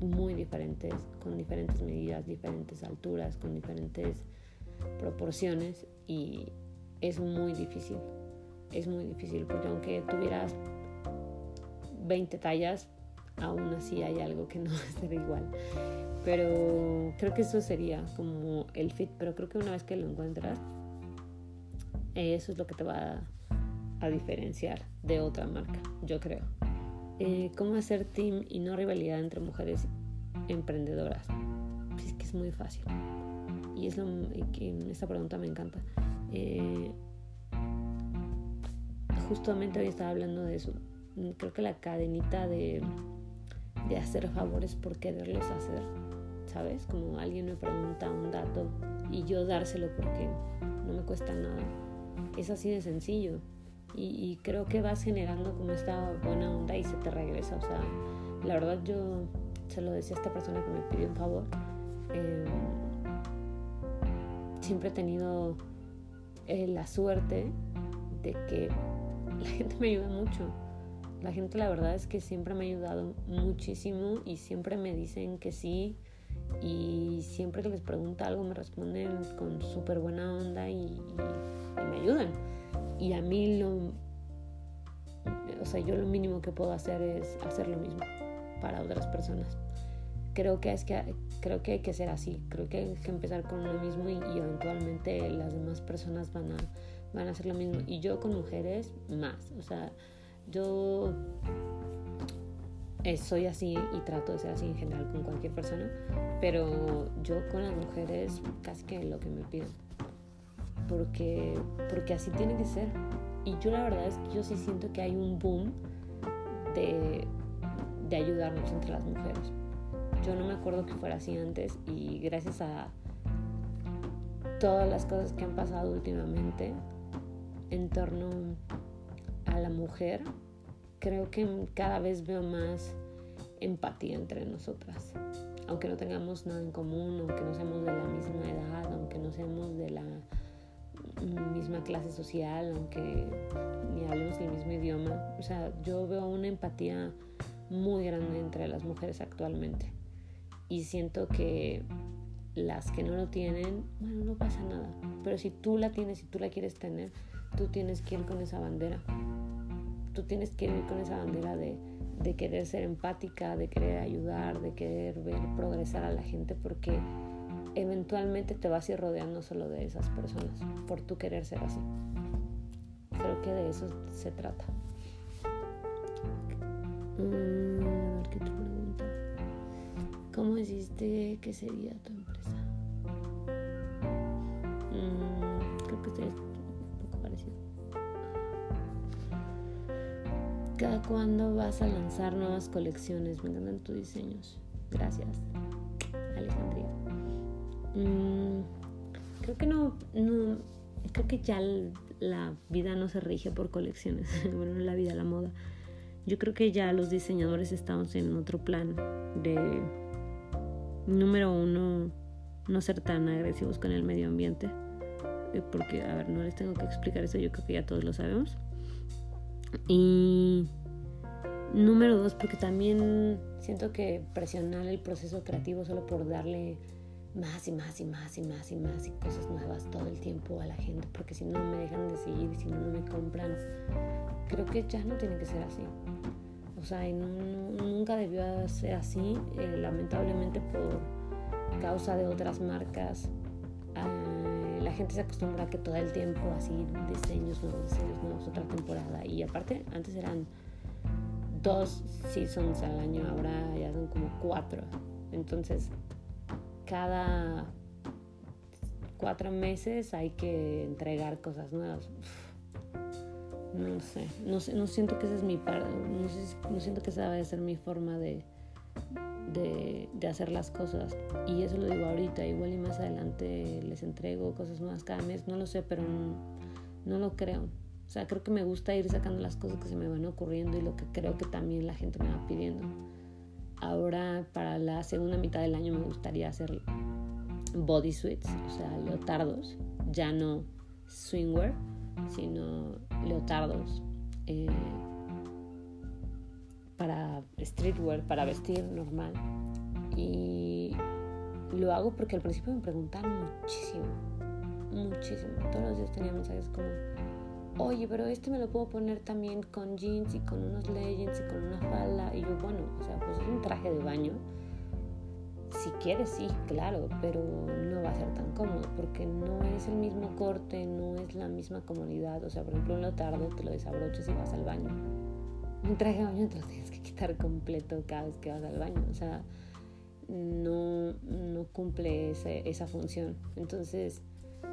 muy 0.02 0.34
diferentes, 0.34 0.94
con 1.24 1.38
diferentes 1.38 1.82
medidas, 1.82 2.26
diferentes 2.26 2.84
alturas, 2.84 3.38
con 3.38 3.54
diferentes 3.54 4.24
proporciones 5.00 5.88
y 6.08 6.52
es 7.02 7.20
muy 7.20 7.54
difícil. 7.54 7.98
Es 8.72 8.88
muy 8.88 9.06
difícil 9.06 9.46
porque 9.46 9.68
aunque 9.68 10.02
tuvieras 10.10 10.56
20 12.10 12.38
tallas, 12.40 12.90
aún 13.38 13.74
así 13.76 14.04
hay 14.04 14.20
algo 14.20 14.50
que 14.50 14.60
no 14.60 14.70
va 14.72 14.76
a 14.76 15.00
ser 15.00 15.14
igual. 15.14 15.50
Pero 16.26 17.14
creo 17.18 17.34
que 17.34 17.44
eso 17.44 17.62
sería 17.62 18.06
como 18.18 18.68
el 18.74 18.92
fit, 18.92 19.10
pero 19.18 19.36
creo 19.36 19.48
que 19.48 19.58
una 19.60 19.72
vez 19.72 19.84
que 19.84 19.96
lo 19.96 20.10
encuentras, 20.10 20.60
eso 22.16 22.52
es 22.52 22.58
lo 22.58 22.68
que 22.68 22.76
te 22.76 22.84
va 22.84 23.22
a, 24.02 24.10
diferenciar 24.10 24.82
de 25.04 25.22
otra 25.22 25.48
marca, 25.48 25.80
yo 26.04 26.20
creo. 26.20 26.42
Eh, 27.20 27.52
¿Cómo 27.58 27.76
hacer 27.76 28.06
team 28.06 28.46
y 28.50 28.60
no 28.60 28.76
rivalidad 28.76 29.20
entre 29.20 29.40
mujeres 29.40 29.88
emprendedoras? 30.48 31.26
Es 32.06 32.14
que 32.14 32.24
es 32.24 32.34
muy 32.34 32.52
fácil. 32.52 32.84
Y 33.76 33.88
es 33.88 33.98
lo 33.98 34.06
que 34.52 34.90
esta 34.90 35.08
pregunta 35.08 35.38
me 35.38 35.48
encanta. 35.48 35.80
Eh, 36.32 36.92
justamente 39.28 39.80
hoy 39.80 39.88
estaba 39.88 40.10
hablando 40.10 40.44
de 40.44 40.56
eso. 40.56 40.74
Creo 41.38 41.54
que 41.54 41.62
la 41.62 41.76
cadenita 41.76 42.48
de 42.48 42.82
de 43.88 43.98
hacer 43.98 44.28
favores 44.30 44.76
por 44.76 44.98
quererlos 44.98 45.50
hacer, 45.52 45.82
¿sabes? 46.48 46.86
Como 46.88 47.18
alguien 47.20 47.46
me 47.46 47.56
pregunta 47.56 48.10
un 48.10 48.32
dato 48.32 48.68
y 49.12 49.24
yo 49.24 49.46
dárselo 49.46 49.88
porque 49.96 50.28
no 50.86 50.94
me 50.94 51.02
cuesta 51.04 51.34
nada. 51.34 51.62
Es 52.38 52.50
así 52.50 52.70
de 52.70 52.82
sencillo. 52.82 53.40
Y, 53.96 54.38
creo 54.44 54.66
que 54.66 54.84
vas 54.84 55.04
generando 55.04 55.52
como 55.58 55.72
esta 55.72 56.14
buena 56.24 56.52
onda 56.52 56.78
y 56.78 56.84
se 56.84 56.96
te 56.98 57.10
regresa. 57.10 57.56
O 57.58 57.62
sea, 57.62 57.82
la 58.46 58.54
verdad 58.54 58.80
yo 58.84 59.24
se 59.68 59.82
lo 59.82 59.92
decía 59.92 60.16
a 60.16 60.20
esta 60.20 60.32
persona 60.32 60.64
que 60.64 60.70
me 60.70 60.82
pidió 60.92 61.08
un 61.10 61.16
favor. 61.16 61.44
Em, 62.14 62.46
siempre 64.62 64.90
he 64.90 64.92
tenido 64.92 65.58
eh, 66.46 66.68
la 66.68 66.86
suerte 66.86 67.52
de 68.22 68.34
que 68.48 68.70
la 69.40 69.50
gente 69.50 69.76
me 69.80 69.88
ayuda 69.88 70.08
mucho 70.08 70.50
la 71.22 71.34
gente 71.34 71.58
la 71.58 71.70
verdad 71.70 71.96
es 71.96 72.08
que 72.08 72.22
siempre 72.22 72.54
me 72.54 72.66
ha 72.66 72.68
ayudado 72.68 73.14
muchísimo 73.28 74.22
y 74.26 74.38
siempre 74.38 74.78
me 74.78 74.94
dicen 74.94 75.38
que 75.38 75.52
sí 75.52 75.98
y 76.62 77.22
siempre 77.24 77.62
que 77.62 77.70
les 77.70 77.82
pregunta 77.82 78.28
algo 78.28 78.44
me 78.44 78.54
responden 78.54 79.10
con 79.38 79.62
súper 79.62 80.00
buena 80.00 80.34
onda 80.34 80.70
y, 80.70 81.00
me 81.76 82.02
ayudan. 82.02 82.32
Y 83.00 83.14
a 83.14 83.22
mí 83.22 83.60
lo, 83.60 83.94
o 85.62 85.66
sea, 85.66 85.80
yo 85.80 85.96
lo 85.96 86.06
mínimo 86.06 86.42
que 86.42 86.52
puedo 86.52 86.72
hacer 86.72 87.02
es 87.02 87.38
hacer 87.46 87.68
lo 87.68 87.78
mismo 87.78 88.00
para 88.62 88.82
otras 88.82 89.08
personas. 89.08 89.58
Creo 90.34 90.60
que, 90.62 90.72
es 90.72 90.86
que, 90.86 91.16
creo 91.42 91.64
que 91.64 91.74
hay 91.74 91.80
que 91.80 91.94
ser 91.94 92.10
así, 92.10 92.42
creo 92.50 92.70
que 92.70 92.78
hay 92.78 92.94
que 92.96 93.10
empezar 93.10 93.44
con 93.44 93.60
uno 93.62 93.74
mismo 93.82 94.10
y, 94.10 94.14
y 94.14 94.38
eventualmente 94.38 95.30
las 95.30 95.54
demás 95.54 95.82
personas 95.82 96.32
van 96.32 96.52
a, 96.52 96.58
van 97.14 97.28
a 97.28 97.32
hacer 97.32 97.46
lo 97.46 97.54
mismo. 97.54 97.82
Y 97.88 98.00
yo 98.00 98.20
con 98.20 98.34
mujeres 98.34 98.92
más, 99.10 99.52
o 99.58 99.62
sea, 99.62 99.92
yo 100.52 101.14
eh, 103.04 103.18
soy 103.18 103.46
así 103.46 103.78
y 103.94 104.00
trato 104.02 104.34
de 104.34 104.40
ser 104.40 104.52
así 104.52 104.66
en 104.66 104.76
general 104.76 105.10
con 105.12 105.24
cualquier 105.24 105.54
persona, 105.54 105.90
pero 106.42 107.10
yo 107.24 107.48
con 107.50 107.64
las 107.64 107.76
mujeres 107.76 108.42
casi 108.62 108.84
que 108.84 109.04
lo 109.04 109.20
que 109.20 109.30
me 109.30 109.44
piden. 109.44 109.70
Porque, 110.88 111.58
porque 111.90 112.16
así 112.16 112.32
tiene 112.32 112.58
que 112.58 112.66
ser. 112.66 112.88
Y 113.46 113.58
yo 113.60 113.72
la 113.72 113.84
verdad 113.84 114.06
es 114.08 114.18
que 114.18 114.36
yo 114.36 114.44
sí 114.44 114.58
siento 114.58 114.92
que 114.92 115.02
hay 115.02 115.16
un 115.16 115.38
boom 115.40 115.72
de, 116.76 117.26
de 118.10 118.16
ayudarnos 118.16 118.72
entre 118.72 118.92
las 118.92 119.04
mujeres. 119.04 119.52
Yo 120.26 120.36
no 120.36 120.46
me 120.46 120.54
acuerdo 120.54 120.86
que 120.86 120.94
fuera 120.96 121.16
así 121.16 121.38
antes 121.38 121.78
y 121.88 122.20
gracias 122.20 122.60
a 122.62 122.88
todas 124.60 124.90
las 124.90 125.06
cosas 125.06 125.32
que 125.34 125.46
han 125.46 125.56
pasado 125.56 125.92
últimamente 125.92 126.74
en 127.70 127.90
torno 127.90 128.30
a 129.46 129.60
la 129.60 129.70
mujer, 129.70 130.22
creo 131.00 131.32
que 131.32 131.68
cada 131.74 132.00
vez 132.00 132.26
veo 132.26 132.44
más 132.44 132.94
empatía 133.60 134.16
entre 134.16 134.46
nosotras. 134.46 135.14
Aunque 135.68 135.88
no 135.88 135.98
tengamos 135.98 136.46
nada 136.46 136.62
en 136.62 136.72
común, 136.72 137.20
aunque 137.20 137.42
no 137.42 137.54
seamos 137.54 137.82
de 137.82 137.92
la 137.92 138.04
misma 138.04 138.50
edad, 138.50 138.86
aunque 138.94 139.18
no 139.18 139.32
seamos 139.32 139.78
de 139.78 139.90
la 139.92 140.04
misma 141.54 141.84
clase 141.84 142.12
social, 142.12 142.74
aunque 142.76 143.28
ni 143.94 144.06
hablemos 144.06 144.38
el 144.40 144.52
mismo 144.52 144.72
idioma. 144.72 145.36
O 145.38 145.44
sea, 145.44 145.72
yo 145.84 146.08
veo 146.08 146.26
una 146.28 146.48
empatía 146.48 147.12
muy 147.70 148.06
grande 148.06 148.40
entre 148.40 148.68
las 148.68 148.84
mujeres 148.84 149.22
actualmente. 149.22 149.92
Y 150.70 150.84
siento 150.84 151.28
que 151.28 151.84
las 152.56 152.92
que 152.92 153.04
no 153.04 153.16
lo 153.16 153.28
tienen, 153.28 153.84
bueno, 154.00 154.26
no 154.26 154.34
pasa 154.34 154.62
nada. 154.64 154.90
Pero 155.24 155.38
si 155.38 155.52
tú 155.52 155.78
la 155.78 155.92
tienes 155.92 156.24
y 156.24 156.26
tú 156.26 156.40
la 156.40 156.50
quieres 156.50 156.76
tener, 156.80 157.12
tú 157.58 157.68
tienes 157.68 158.02
que 158.02 158.16
ir 158.16 158.26
con 158.26 158.42
esa 158.42 158.60
bandera 158.60 159.00
tú 160.14 160.24
tienes 160.24 160.52
que 160.52 160.66
ir 160.66 160.86
con 160.88 161.00
esa 161.00 161.18
bandera 161.18 161.56
de, 161.56 161.78
de 162.22 162.36
querer 162.36 162.66
ser 162.66 162.84
empática, 162.84 163.56
de 163.56 163.70
querer 163.70 164.00
ayudar, 164.00 164.62
de 164.62 164.74
querer 164.74 165.20
ver 165.22 165.40
progresar 165.56 166.04
a 166.04 166.12
la 166.12 166.24
gente, 166.24 166.56
porque 166.56 167.00
eventualmente 167.76 168.56
te 168.56 168.68
vas 168.68 168.90
a 168.90 168.94
ir 168.94 169.00
rodeando 169.00 169.42
solo 169.42 169.70
de 169.70 169.86
esas 169.86 170.10
personas, 170.10 170.60
por 170.88 171.02
tu 171.02 171.18
querer 171.18 171.46
ser 171.46 171.60
así. 171.60 171.80
Creo 173.12 173.42
que 173.42 173.52
de 173.52 173.70
eso 173.70 173.88
se 174.12 174.32
trata. 174.32 174.66
Mm, 177.18 178.24
¿Qué 178.30 178.38
otra 178.38 178.56
pregunta? 178.56 179.06
¿Cómo 180.34 180.58
hiciste 180.58 181.38
que 181.42 181.54
sería 181.54 181.94
tu 182.04 182.14
empresa? 182.14 182.58
Mm, 184.92 185.86
creo 185.86 186.02
que 186.02 186.10
es 186.24 186.49
cuándo 191.08 191.56
vas 191.56 191.82
a 191.82 191.88
lanzar 191.88 192.36
nuevas 192.36 192.70
colecciones. 192.70 193.44
Me 193.44 193.50
encantan 193.50 193.80
tus 193.80 193.96
diseños. 193.96 194.58
Gracias, 194.92 195.28
Alejandría. 196.36 196.90
Mm, 197.96 198.64
creo 199.42 199.58
que 199.58 199.66
no, 199.68 199.96
no, 200.14 200.58
creo 201.12 201.28
que 201.28 201.40
ya 201.40 201.60
la 202.20 202.54
vida 202.70 202.96
no 202.96 203.08
se 203.08 203.20
rige 203.20 203.52
por 203.52 203.70
colecciones. 203.70 204.30
bueno, 204.56 204.80
la 204.80 204.96
vida, 204.96 205.14
la 205.14 205.24
moda. 205.24 205.52
Yo 206.26 206.38
creo 206.38 206.54
que 206.54 206.72
ya 206.72 206.94
los 206.94 207.10
diseñadores 207.10 207.72
estamos 207.72 208.16
en 208.16 208.36
otro 208.36 208.60
plan 208.60 208.96
de, 209.42 209.82
número 211.08 211.52
uno, 211.52 212.12
no 212.68 212.82
ser 212.82 213.02
tan 213.02 213.28
agresivos 213.28 213.80
con 213.80 213.92
el 213.92 214.04
medio 214.04 214.28
ambiente. 214.28 214.70
Eh, 215.54 215.64
porque, 215.72 216.04
a 216.04 216.16
ver, 216.16 216.30
no 216.30 216.44
les 216.44 216.56
tengo 216.56 216.74
que 216.76 216.86
explicar 216.86 217.24
eso, 217.24 217.38
yo 217.38 217.52
creo 217.52 217.66
que 217.66 217.74
ya 217.74 217.86
todos 217.86 218.04
lo 218.04 218.14
sabemos. 218.14 218.58
Y 219.88 220.68
número 221.74 222.18
dos, 222.18 222.36
porque 222.36 222.58
también 222.58 223.40
siento 223.60 223.92
que 223.92 224.24
presionar 224.34 224.86
el 224.88 225.00
proceso 225.00 225.44
creativo 225.44 225.86
solo 225.86 226.06
por 226.06 226.28
darle 226.28 226.78
más 227.36 227.68
y 227.68 227.72
más 227.72 228.00
y 228.02 228.06
más 228.06 228.38
y 228.38 228.42
más 228.42 228.72
y 228.72 228.76
más 228.76 229.08
y 229.08 229.12
cosas 229.12 229.48
nuevas 229.50 229.90
todo 229.92 230.08
el 230.08 230.20
tiempo 230.20 230.60
a 230.62 230.66
la 230.66 230.76
gente, 230.76 231.08
porque 231.12 231.34
si 231.34 231.46
no 231.46 231.60
me 231.64 231.78
dejan 231.78 232.08
de 232.10 232.18
seguir, 232.18 232.56
si 232.56 232.66
no, 232.66 232.78
me 232.78 233.02
compran, 233.10 233.56
creo 234.48 234.66
que 234.66 234.86
ya 234.88 235.04
no 235.04 235.16
tiene 235.16 235.38
que 235.38 235.46
ser 235.46 235.62
así. 235.64 235.84
O 236.82 236.86
sea, 236.86 237.02
nunca 237.12 238.16
debió 238.16 238.68
ser 238.68 238.96
así, 238.96 239.38
eh, 239.58 239.76
lamentablemente 239.78 240.62
por 240.62 241.00
causa 241.82 242.16
de 242.16 242.26
otras 242.26 242.60
marcas. 242.60 243.30
Eh, 243.96 244.29
la 244.90 244.96
gente 244.96 245.14
se 245.14 245.22
acostumbra 245.22 245.66
a 245.66 245.70
que 245.70 245.78
todo 245.78 245.96
el 245.96 246.12
tiempo 246.12 246.42
así 246.58 246.72
diseños 247.14 247.62
nuevos, 247.62 247.92
diseños 247.92 248.24
nuevos, 248.24 248.48
otra 248.48 248.64
temporada. 248.64 249.24
Y 249.24 249.44
aparte, 249.44 249.86
antes 249.94 250.16
eran 250.16 250.48
dos 251.62 252.02
seasons 252.34 252.82
al 252.82 253.00
año, 253.00 253.22
ahora 253.30 253.52
ya 253.78 253.94
son 253.94 254.08
como 254.08 254.32
cuatro. 254.42 254.82
Entonces, 255.32 255.90
cada 256.88 257.68
cuatro 259.20 259.52
meses 259.52 260.16
hay 260.16 260.32
que 260.32 260.86
entregar 260.86 261.40
cosas 261.40 261.72
nuevas. 261.72 262.10
No 263.76 264.00
sé, 264.00 264.28
no, 264.44 264.60
sé, 264.60 264.74
no 264.74 264.88
siento 264.88 265.20
que 265.20 265.28
esa 265.28 265.36
es 265.36 265.44
mi 265.44 265.58
no, 265.58 266.72
no 266.72 266.80
siento 266.80 267.04
que 267.04 267.12
esa 267.12 267.30
debe 267.30 267.46
ser 267.46 267.62
mi 267.62 267.76
forma 267.76 268.18
de, 268.18 268.44
de, 269.54 270.10
de, 270.14 270.28
hacer 270.28 270.50
las 270.50 270.72
cosas. 270.72 271.18
Y 271.48 271.64
eso 271.64 271.78
lo 271.78 271.88
digo 271.88 272.06
ahorita, 272.06 272.46
igual 272.46 272.74
y 272.74 272.78
más 272.78 273.00
adelante 273.00 273.82
les 273.84 274.04
entrego 274.04 274.54
cosas 274.54 274.80
nuevas 274.80 275.04
cada 275.04 275.22
mes, 275.24 275.48
no 275.48 275.58
lo 275.58 275.66
sé, 275.66 275.82
pero 275.82 276.04
no 277.06 277.20
lo 277.20 277.36
creo. 277.36 277.70
O 278.10 278.12
sea, 278.12 278.26
creo 278.26 278.42
que 278.42 278.50
me 278.50 278.64
gusta 278.64 278.96
ir 278.96 279.08
sacando 279.08 279.40
las 279.40 279.56
cosas 279.56 279.78
que 279.78 279.88
se 279.88 279.96
me 279.96 280.08
van 280.08 280.26
ocurriendo 280.26 280.78
y 280.78 280.82
lo 280.82 280.96
que 280.96 281.06
creo 281.12 281.38
que 281.38 281.46
también 281.46 281.86
la 281.86 281.94
gente 281.94 282.18
me 282.18 282.30
va 282.30 282.48
pidiendo. 282.48 282.88
ahora 283.82 284.48
para 284.52 284.78
la 284.80 285.04
segunda 285.04 285.38
mitad 285.38 285.62
del 285.62 285.76
año 285.76 285.94
me 285.94 286.02
gustaría 286.02 286.50
hacer 286.50 286.82
bodysuits, 287.76 288.48
o 288.68 288.72
sea, 288.72 288.98
leotardos, 289.06 289.78
ya 290.12 290.32
no 290.32 290.64
swingwear, 291.06 291.74
sino 292.30 292.96
leotardos 293.26 294.02
eh, 294.48 294.68
para 297.00 297.42
streetwear, 297.60 298.22
para 298.24 298.46
vestir 298.46 298.84
normal. 298.84 299.32
Y 300.16 300.96
lo 301.72 301.94
hago 301.94 302.12
porque 302.12 302.36
al 302.36 302.42
principio 302.42 302.74
me 302.74 302.82
preguntaban 302.82 303.32
muchísimo, 303.62 304.06
muchísimo. 304.92 305.54
Todos 305.72 305.90
los 305.90 305.98
días 305.98 306.12
tenía 306.12 306.34
mensajes 306.34 306.70
como, 306.70 307.88
oye, 307.88 308.06
pero 308.08 308.26
este 308.26 308.52
me 308.52 308.60
lo 308.60 308.68
puedo 308.68 308.90
poner 308.90 309.20
también 309.22 309.64
con 309.64 309.98
jeans 309.98 310.36
y 310.36 310.40
con 310.42 310.62
unos 310.62 310.90
leggings 310.90 311.40
y 311.40 311.50
con 311.52 311.64
una 311.64 311.80
falda. 311.80 312.36
Y 312.36 312.42
yo, 312.42 312.58
bueno, 312.62 312.80
o 313.00 313.04
sea, 313.04 313.18
pues 313.20 313.40
es 313.40 313.48
un 313.48 313.62
traje 313.62 313.90
de 313.90 314.04
baño. 314.04 314.34
Si 315.72 315.90
quieres, 316.02 316.30
sí, 316.30 316.48
claro, 316.68 317.08
pero 317.22 317.42
no 317.42 318.02
va 318.04 318.10
a 318.10 318.16
ser 318.16 318.34
tan 318.34 318.52
cómodo 318.52 318.82
porque 318.98 319.26
no 319.26 319.64
es 319.78 319.88
el 319.88 319.96
mismo 319.96 320.36
corte, 320.36 320.84
no 320.84 321.16
es 321.16 321.34
la 321.34 321.48
misma 321.48 321.80
comodidad. 321.82 322.44
O 322.44 322.50
sea, 322.50 322.64
por 322.64 322.74
ejemplo, 322.74 322.96
un 322.96 323.04
lotardo 323.04 323.48
te 323.56 323.64
lo 323.64 323.72
desabrochas 323.72 324.28
y 324.28 324.34
vas 324.34 324.52
al 324.52 324.66
baño. 324.66 325.19
Un 325.84 325.98
traje 325.98 326.20
de 326.20 326.26
baño 326.26 326.50
te 326.50 326.60
lo 326.60 326.68
tienes 326.68 326.92
que 326.92 327.02
quitar 327.02 327.36
completo 327.38 328.04
cada 328.08 328.24
vez 328.24 328.36
que 328.38 328.52
vas 328.52 328.64
al 328.64 328.78
baño. 328.78 329.04
O 329.10 329.14
sea, 329.14 329.42
no, 330.28 331.14
no 331.24 331.66
cumple 331.72 332.32
esa 332.32 332.88
función. 332.88 333.38
Entonces, 333.56 334.22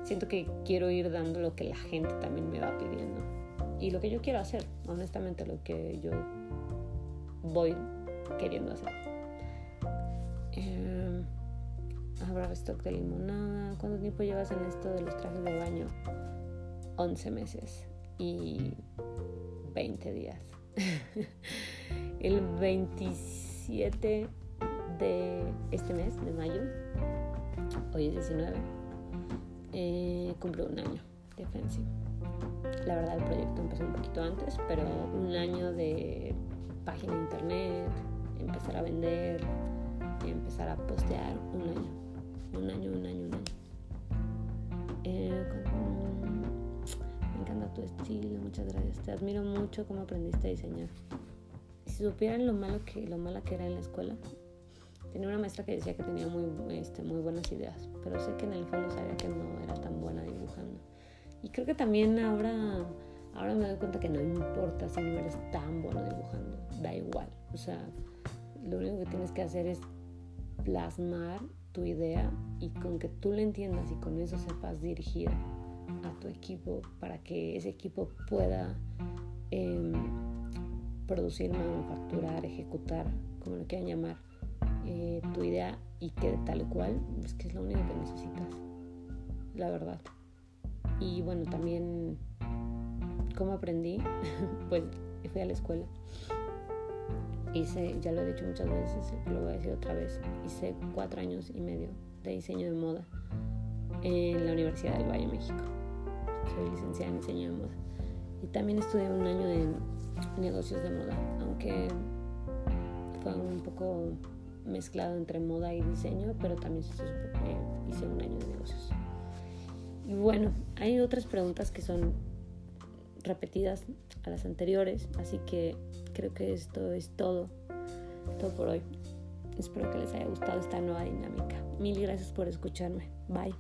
siento 0.05 0.29
que 0.29 0.49
quiero 0.65 0.91
ir 0.91 1.11
dando 1.11 1.41
lo 1.41 1.55
que 1.55 1.65
la 1.65 1.77
gente 1.77 2.13
también 2.21 2.51
me 2.51 2.61
va 2.61 2.77
pidiendo. 2.79 3.21
Y 3.81 3.91
lo 3.91 4.01
que 4.01 4.11
yo 4.11 4.21
quiero 4.21 4.39
hacer, 4.39 4.65
honestamente, 4.87 5.47
lo 5.47 5.63
que 5.63 6.01
yo 6.01 6.11
voy 7.43 7.77
queriendo 8.39 8.73
hacer. 8.73 8.93
Eh, 10.53 11.23
habrá 12.27 12.53
stock 12.53 12.83
de 12.83 12.93
limonada. 12.93 13.77
¿Cuánto 13.79 13.99
tiempo 13.99 14.23
llevas 14.23 14.51
en 14.51 14.65
esto 14.65 14.93
de 14.93 15.03
los 15.03 15.17
trajes 15.17 15.45
de 15.45 15.59
baño? 15.59 15.87
11 16.97 17.31
meses 17.31 17.87
y 18.19 18.75
20 19.75 20.13
días. 20.13 20.56
El 22.21 22.41
27 22.61 24.29
de 24.99 25.43
este 25.71 25.95
mes, 25.95 26.15
de 26.25 26.33
mayo, 26.33 26.63
hoy 27.95 28.09
es 28.09 28.29
19, 28.29 28.57
eh, 29.73 30.35
un 30.43 30.79
año 30.79 31.01
de 31.37 31.47
fencing. 31.47 31.87
La 32.87 32.97
verdad 32.97 33.17
el 33.19 33.25
proyecto 33.25 33.63
empezó 33.63 33.85
un 33.85 33.93
poquito 33.93 34.23
antes, 34.23 34.59
pero 34.69 34.83
un 35.15 35.35
año 35.35 35.73
de 35.73 36.35
página 36.85 37.15
de 37.15 37.21
internet, 37.21 37.89
empezar 38.39 38.77
a 38.77 38.83
vender, 38.83 39.41
empezar 40.27 40.69
a 40.69 40.77
postear, 40.77 41.37
un 41.55 41.69
año, 41.69 41.89
un 42.53 42.71
año, 42.71 42.91
un 42.93 43.07
año, 43.07 43.27
un 43.29 43.35
año. 43.35 43.45
Eh, 45.05 45.45
encanta 47.47 47.73
tu 47.75 47.83
estilo, 47.83 48.41
muchas 48.41 48.67
gracias. 48.73 48.99
Te 49.05 49.13
admiro 49.13 49.43
mucho 49.43 49.87
cómo 49.87 50.03
aprendiste 50.03 50.49
a 50.49 50.51
diseñar. 50.51 50.89
Si 51.87 52.05
supieran 52.05 52.47
lo 52.47 52.53
malo 52.53 52.85
que 52.85 53.07
lo 53.07 53.19
mala 53.19 53.41
que 53.43 53.55
era 53.55 53.67
en 53.67 53.75
la 53.75 53.81
escuela, 53.81 54.17
Tenía 55.17 55.29
una 55.29 55.39
maestra 55.39 55.65
que 55.65 55.73
decía 55.73 55.97
que 55.97 56.03
tenía 56.03 56.27
muy, 56.27 56.77
este, 56.77 57.03
muy 57.03 57.23
buenas 57.23 57.51
ideas, 57.51 57.89
pero 58.05 58.21
sé 58.21 58.37
que 58.37 58.45
en 58.45 58.53
el 58.53 58.67
fondo 58.67 58.91
sabía 58.91 59.17
que 59.17 59.29
no 59.29 59.63
era 59.63 59.73
tan 59.73 59.99
buena 59.99 60.23
dibujando. 60.23 60.79
Y 61.43 61.49
creo 61.49 61.65
que 61.65 61.75
también 61.75 62.19
ahora, 62.19 62.85
ahora 63.33 63.55
me 63.55 63.67
doy 63.67 63.79
cuenta 63.79 63.99
que 63.99 64.11
no 64.11 64.21
importa 64.21 64.91
si 64.91 65.01
no 65.01 65.19
eres 65.19 65.39
tan 65.53 65.81
bueno 65.81 66.03
dibujando, 66.03 66.59
da 66.83 66.95
igual. 66.95 67.29
O 67.55 67.57
sea, 67.57 67.79
lo 68.63 68.77
único 68.77 68.99
que 68.99 69.07
tienes 69.07 69.33
que 69.33 69.41
hacer 69.41 69.67
es 69.67 69.81
plasmar 70.65 71.41
tu 71.73 71.87
idea 71.87 72.31
y 72.61 72.69
con 72.69 72.99
que 72.99 73.09
tú 73.09 73.33
la 73.33 73.41
entiendas 73.41 73.91
y 73.91 73.95
con 73.95 74.21
eso 74.21 74.37
sepas 74.39 74.83
dirigir 74.83 75.31
a 76.05 76.21
tu 76.21 76.29
equipo 76.29 76.83
para 77.01 77.19
que 77.19 77.57
ese 77.57 77.69
equipo 77.69 78.09
pueda 78.29 78.77
eh, 79.51 79.93
producir, 81.07 81.53
manufacturar, 81.53 82.45
ejecutar, 82.45 83.07
como 83.43 83.57
lo 83.57 83.67
quieran 83.67 83.87
llamar, 83.87 84.17
eh, 84.85 85.21
tu 85.35 85.45
idea 85.45 85.79
y 86.01 86.11
que 86.11 86.39
tal 86.45 86.69
cual, 86.69 87.01
es 87.25 87.35
que 87.35 87.49
es 87.49 87.55
lo 87.55 87.63
único 87.63 87.81
que 87.87 87.95
necesitas, 87.95 88.49
la 89.55 89.71
verdad. 89.71 90.01
Y 91.01 91.23
bueno, 91.23 91.45
también, 91.45 92.19
¿cómo 93.37 93.53
aprendí? 93.53 93.99
pues 94.69 94.83
fui 95.33 95.41
a 95.41 95.47
la 95.47 95.53
escuela. 95.53 95.85
Hice, 97.55 97.99
ya 98.01 98.13
lo 98.13 98.23
he 98.23 98.33
dicho 98.33 98.45
muchas 98.45 98.69
veces, 98.69 99.15
lo 99.27 99.41
voy 99.41 99.51
a 99.51 99.57
decir 99.57 99.73
otra 99.73 99.95
vez, 99.95 100.21
hice 100.45 100.75
cuatro 100.95 101.21
años 101.21 101.51
y 101.55 101.61
medio 101.61 101.89
de 102.23 102.33
diseño 102.33 102.67
de 102.67 102.79
moda 102.79 103.07
en 104.03 104.45
la 104.45 104.53
Universidad 104.53 104.99
del 104.99 105.09
Valle, 105.09 105.27
México. 105.27 105.76
Soy 106.55 106.71
licenciada 106.71 107.13
en 107.13 107.21
diseño 107.21 107.51
de 107.51 107.57
moda. 107.57 107.75
Y 108.43 108.47
también 108.49 108.79
estudié 108.79 109.11
un 109.11 109.27
año 109.27 109.47
de 109.47 109.67
negocios 110.39 110.83
de 110.83 110.91
moda, 110.91 111.17
aunque 111.41 111.89
fue 113.23 113.35
un 113.35 113.61
poco 113.61 114.13
mezclado 114.65 115.17
entre 115.17 115.41
moda 115.41 115.73
y 115.75 115.83
diseño, 115.83 116.35
pero 116.41 116.57
también 116.57 116.85
hice 116.85 118.07
un 118.07 118.21
año 118.21 118.39
de 118.39 118.47
negocios. 118.47 118.91
Y 120.07 120.15
bueno, 120.15 120.53
hay 120.77 121.01
otras 121.01 121.27
preguntas 121.27 121.71
que 121.71 121.83
son 121.83 122.13
repetidas 123.23 123.85
a 124.25 124.31
las 124.31 124.45
anteriores, 124.45 125.09
así 125.19 125.39
que 125.47 125.77
creo 126.13 126.33
que 126.33 126.53
esto 126.53 126.93
es 126.93 127.11
todo, 127.11 127.49
todo 128.39 128.55
por 128.55 128.69
hoy. 128.69 128.83
Espero 129.59 129.91
que 129.91 129.99
les 129.99 130.13
haya 130.13 130.27
gustado 130.27 130.61
esta 130.61 130.81
nueva 130.81 131.03
dinámica. 131.03 131.57
Mil 131.81 132.01
gracias 132.01 132.31
por 132.33 132.47
escucharme. 132.47 133.09
Bye. 133.29 133.55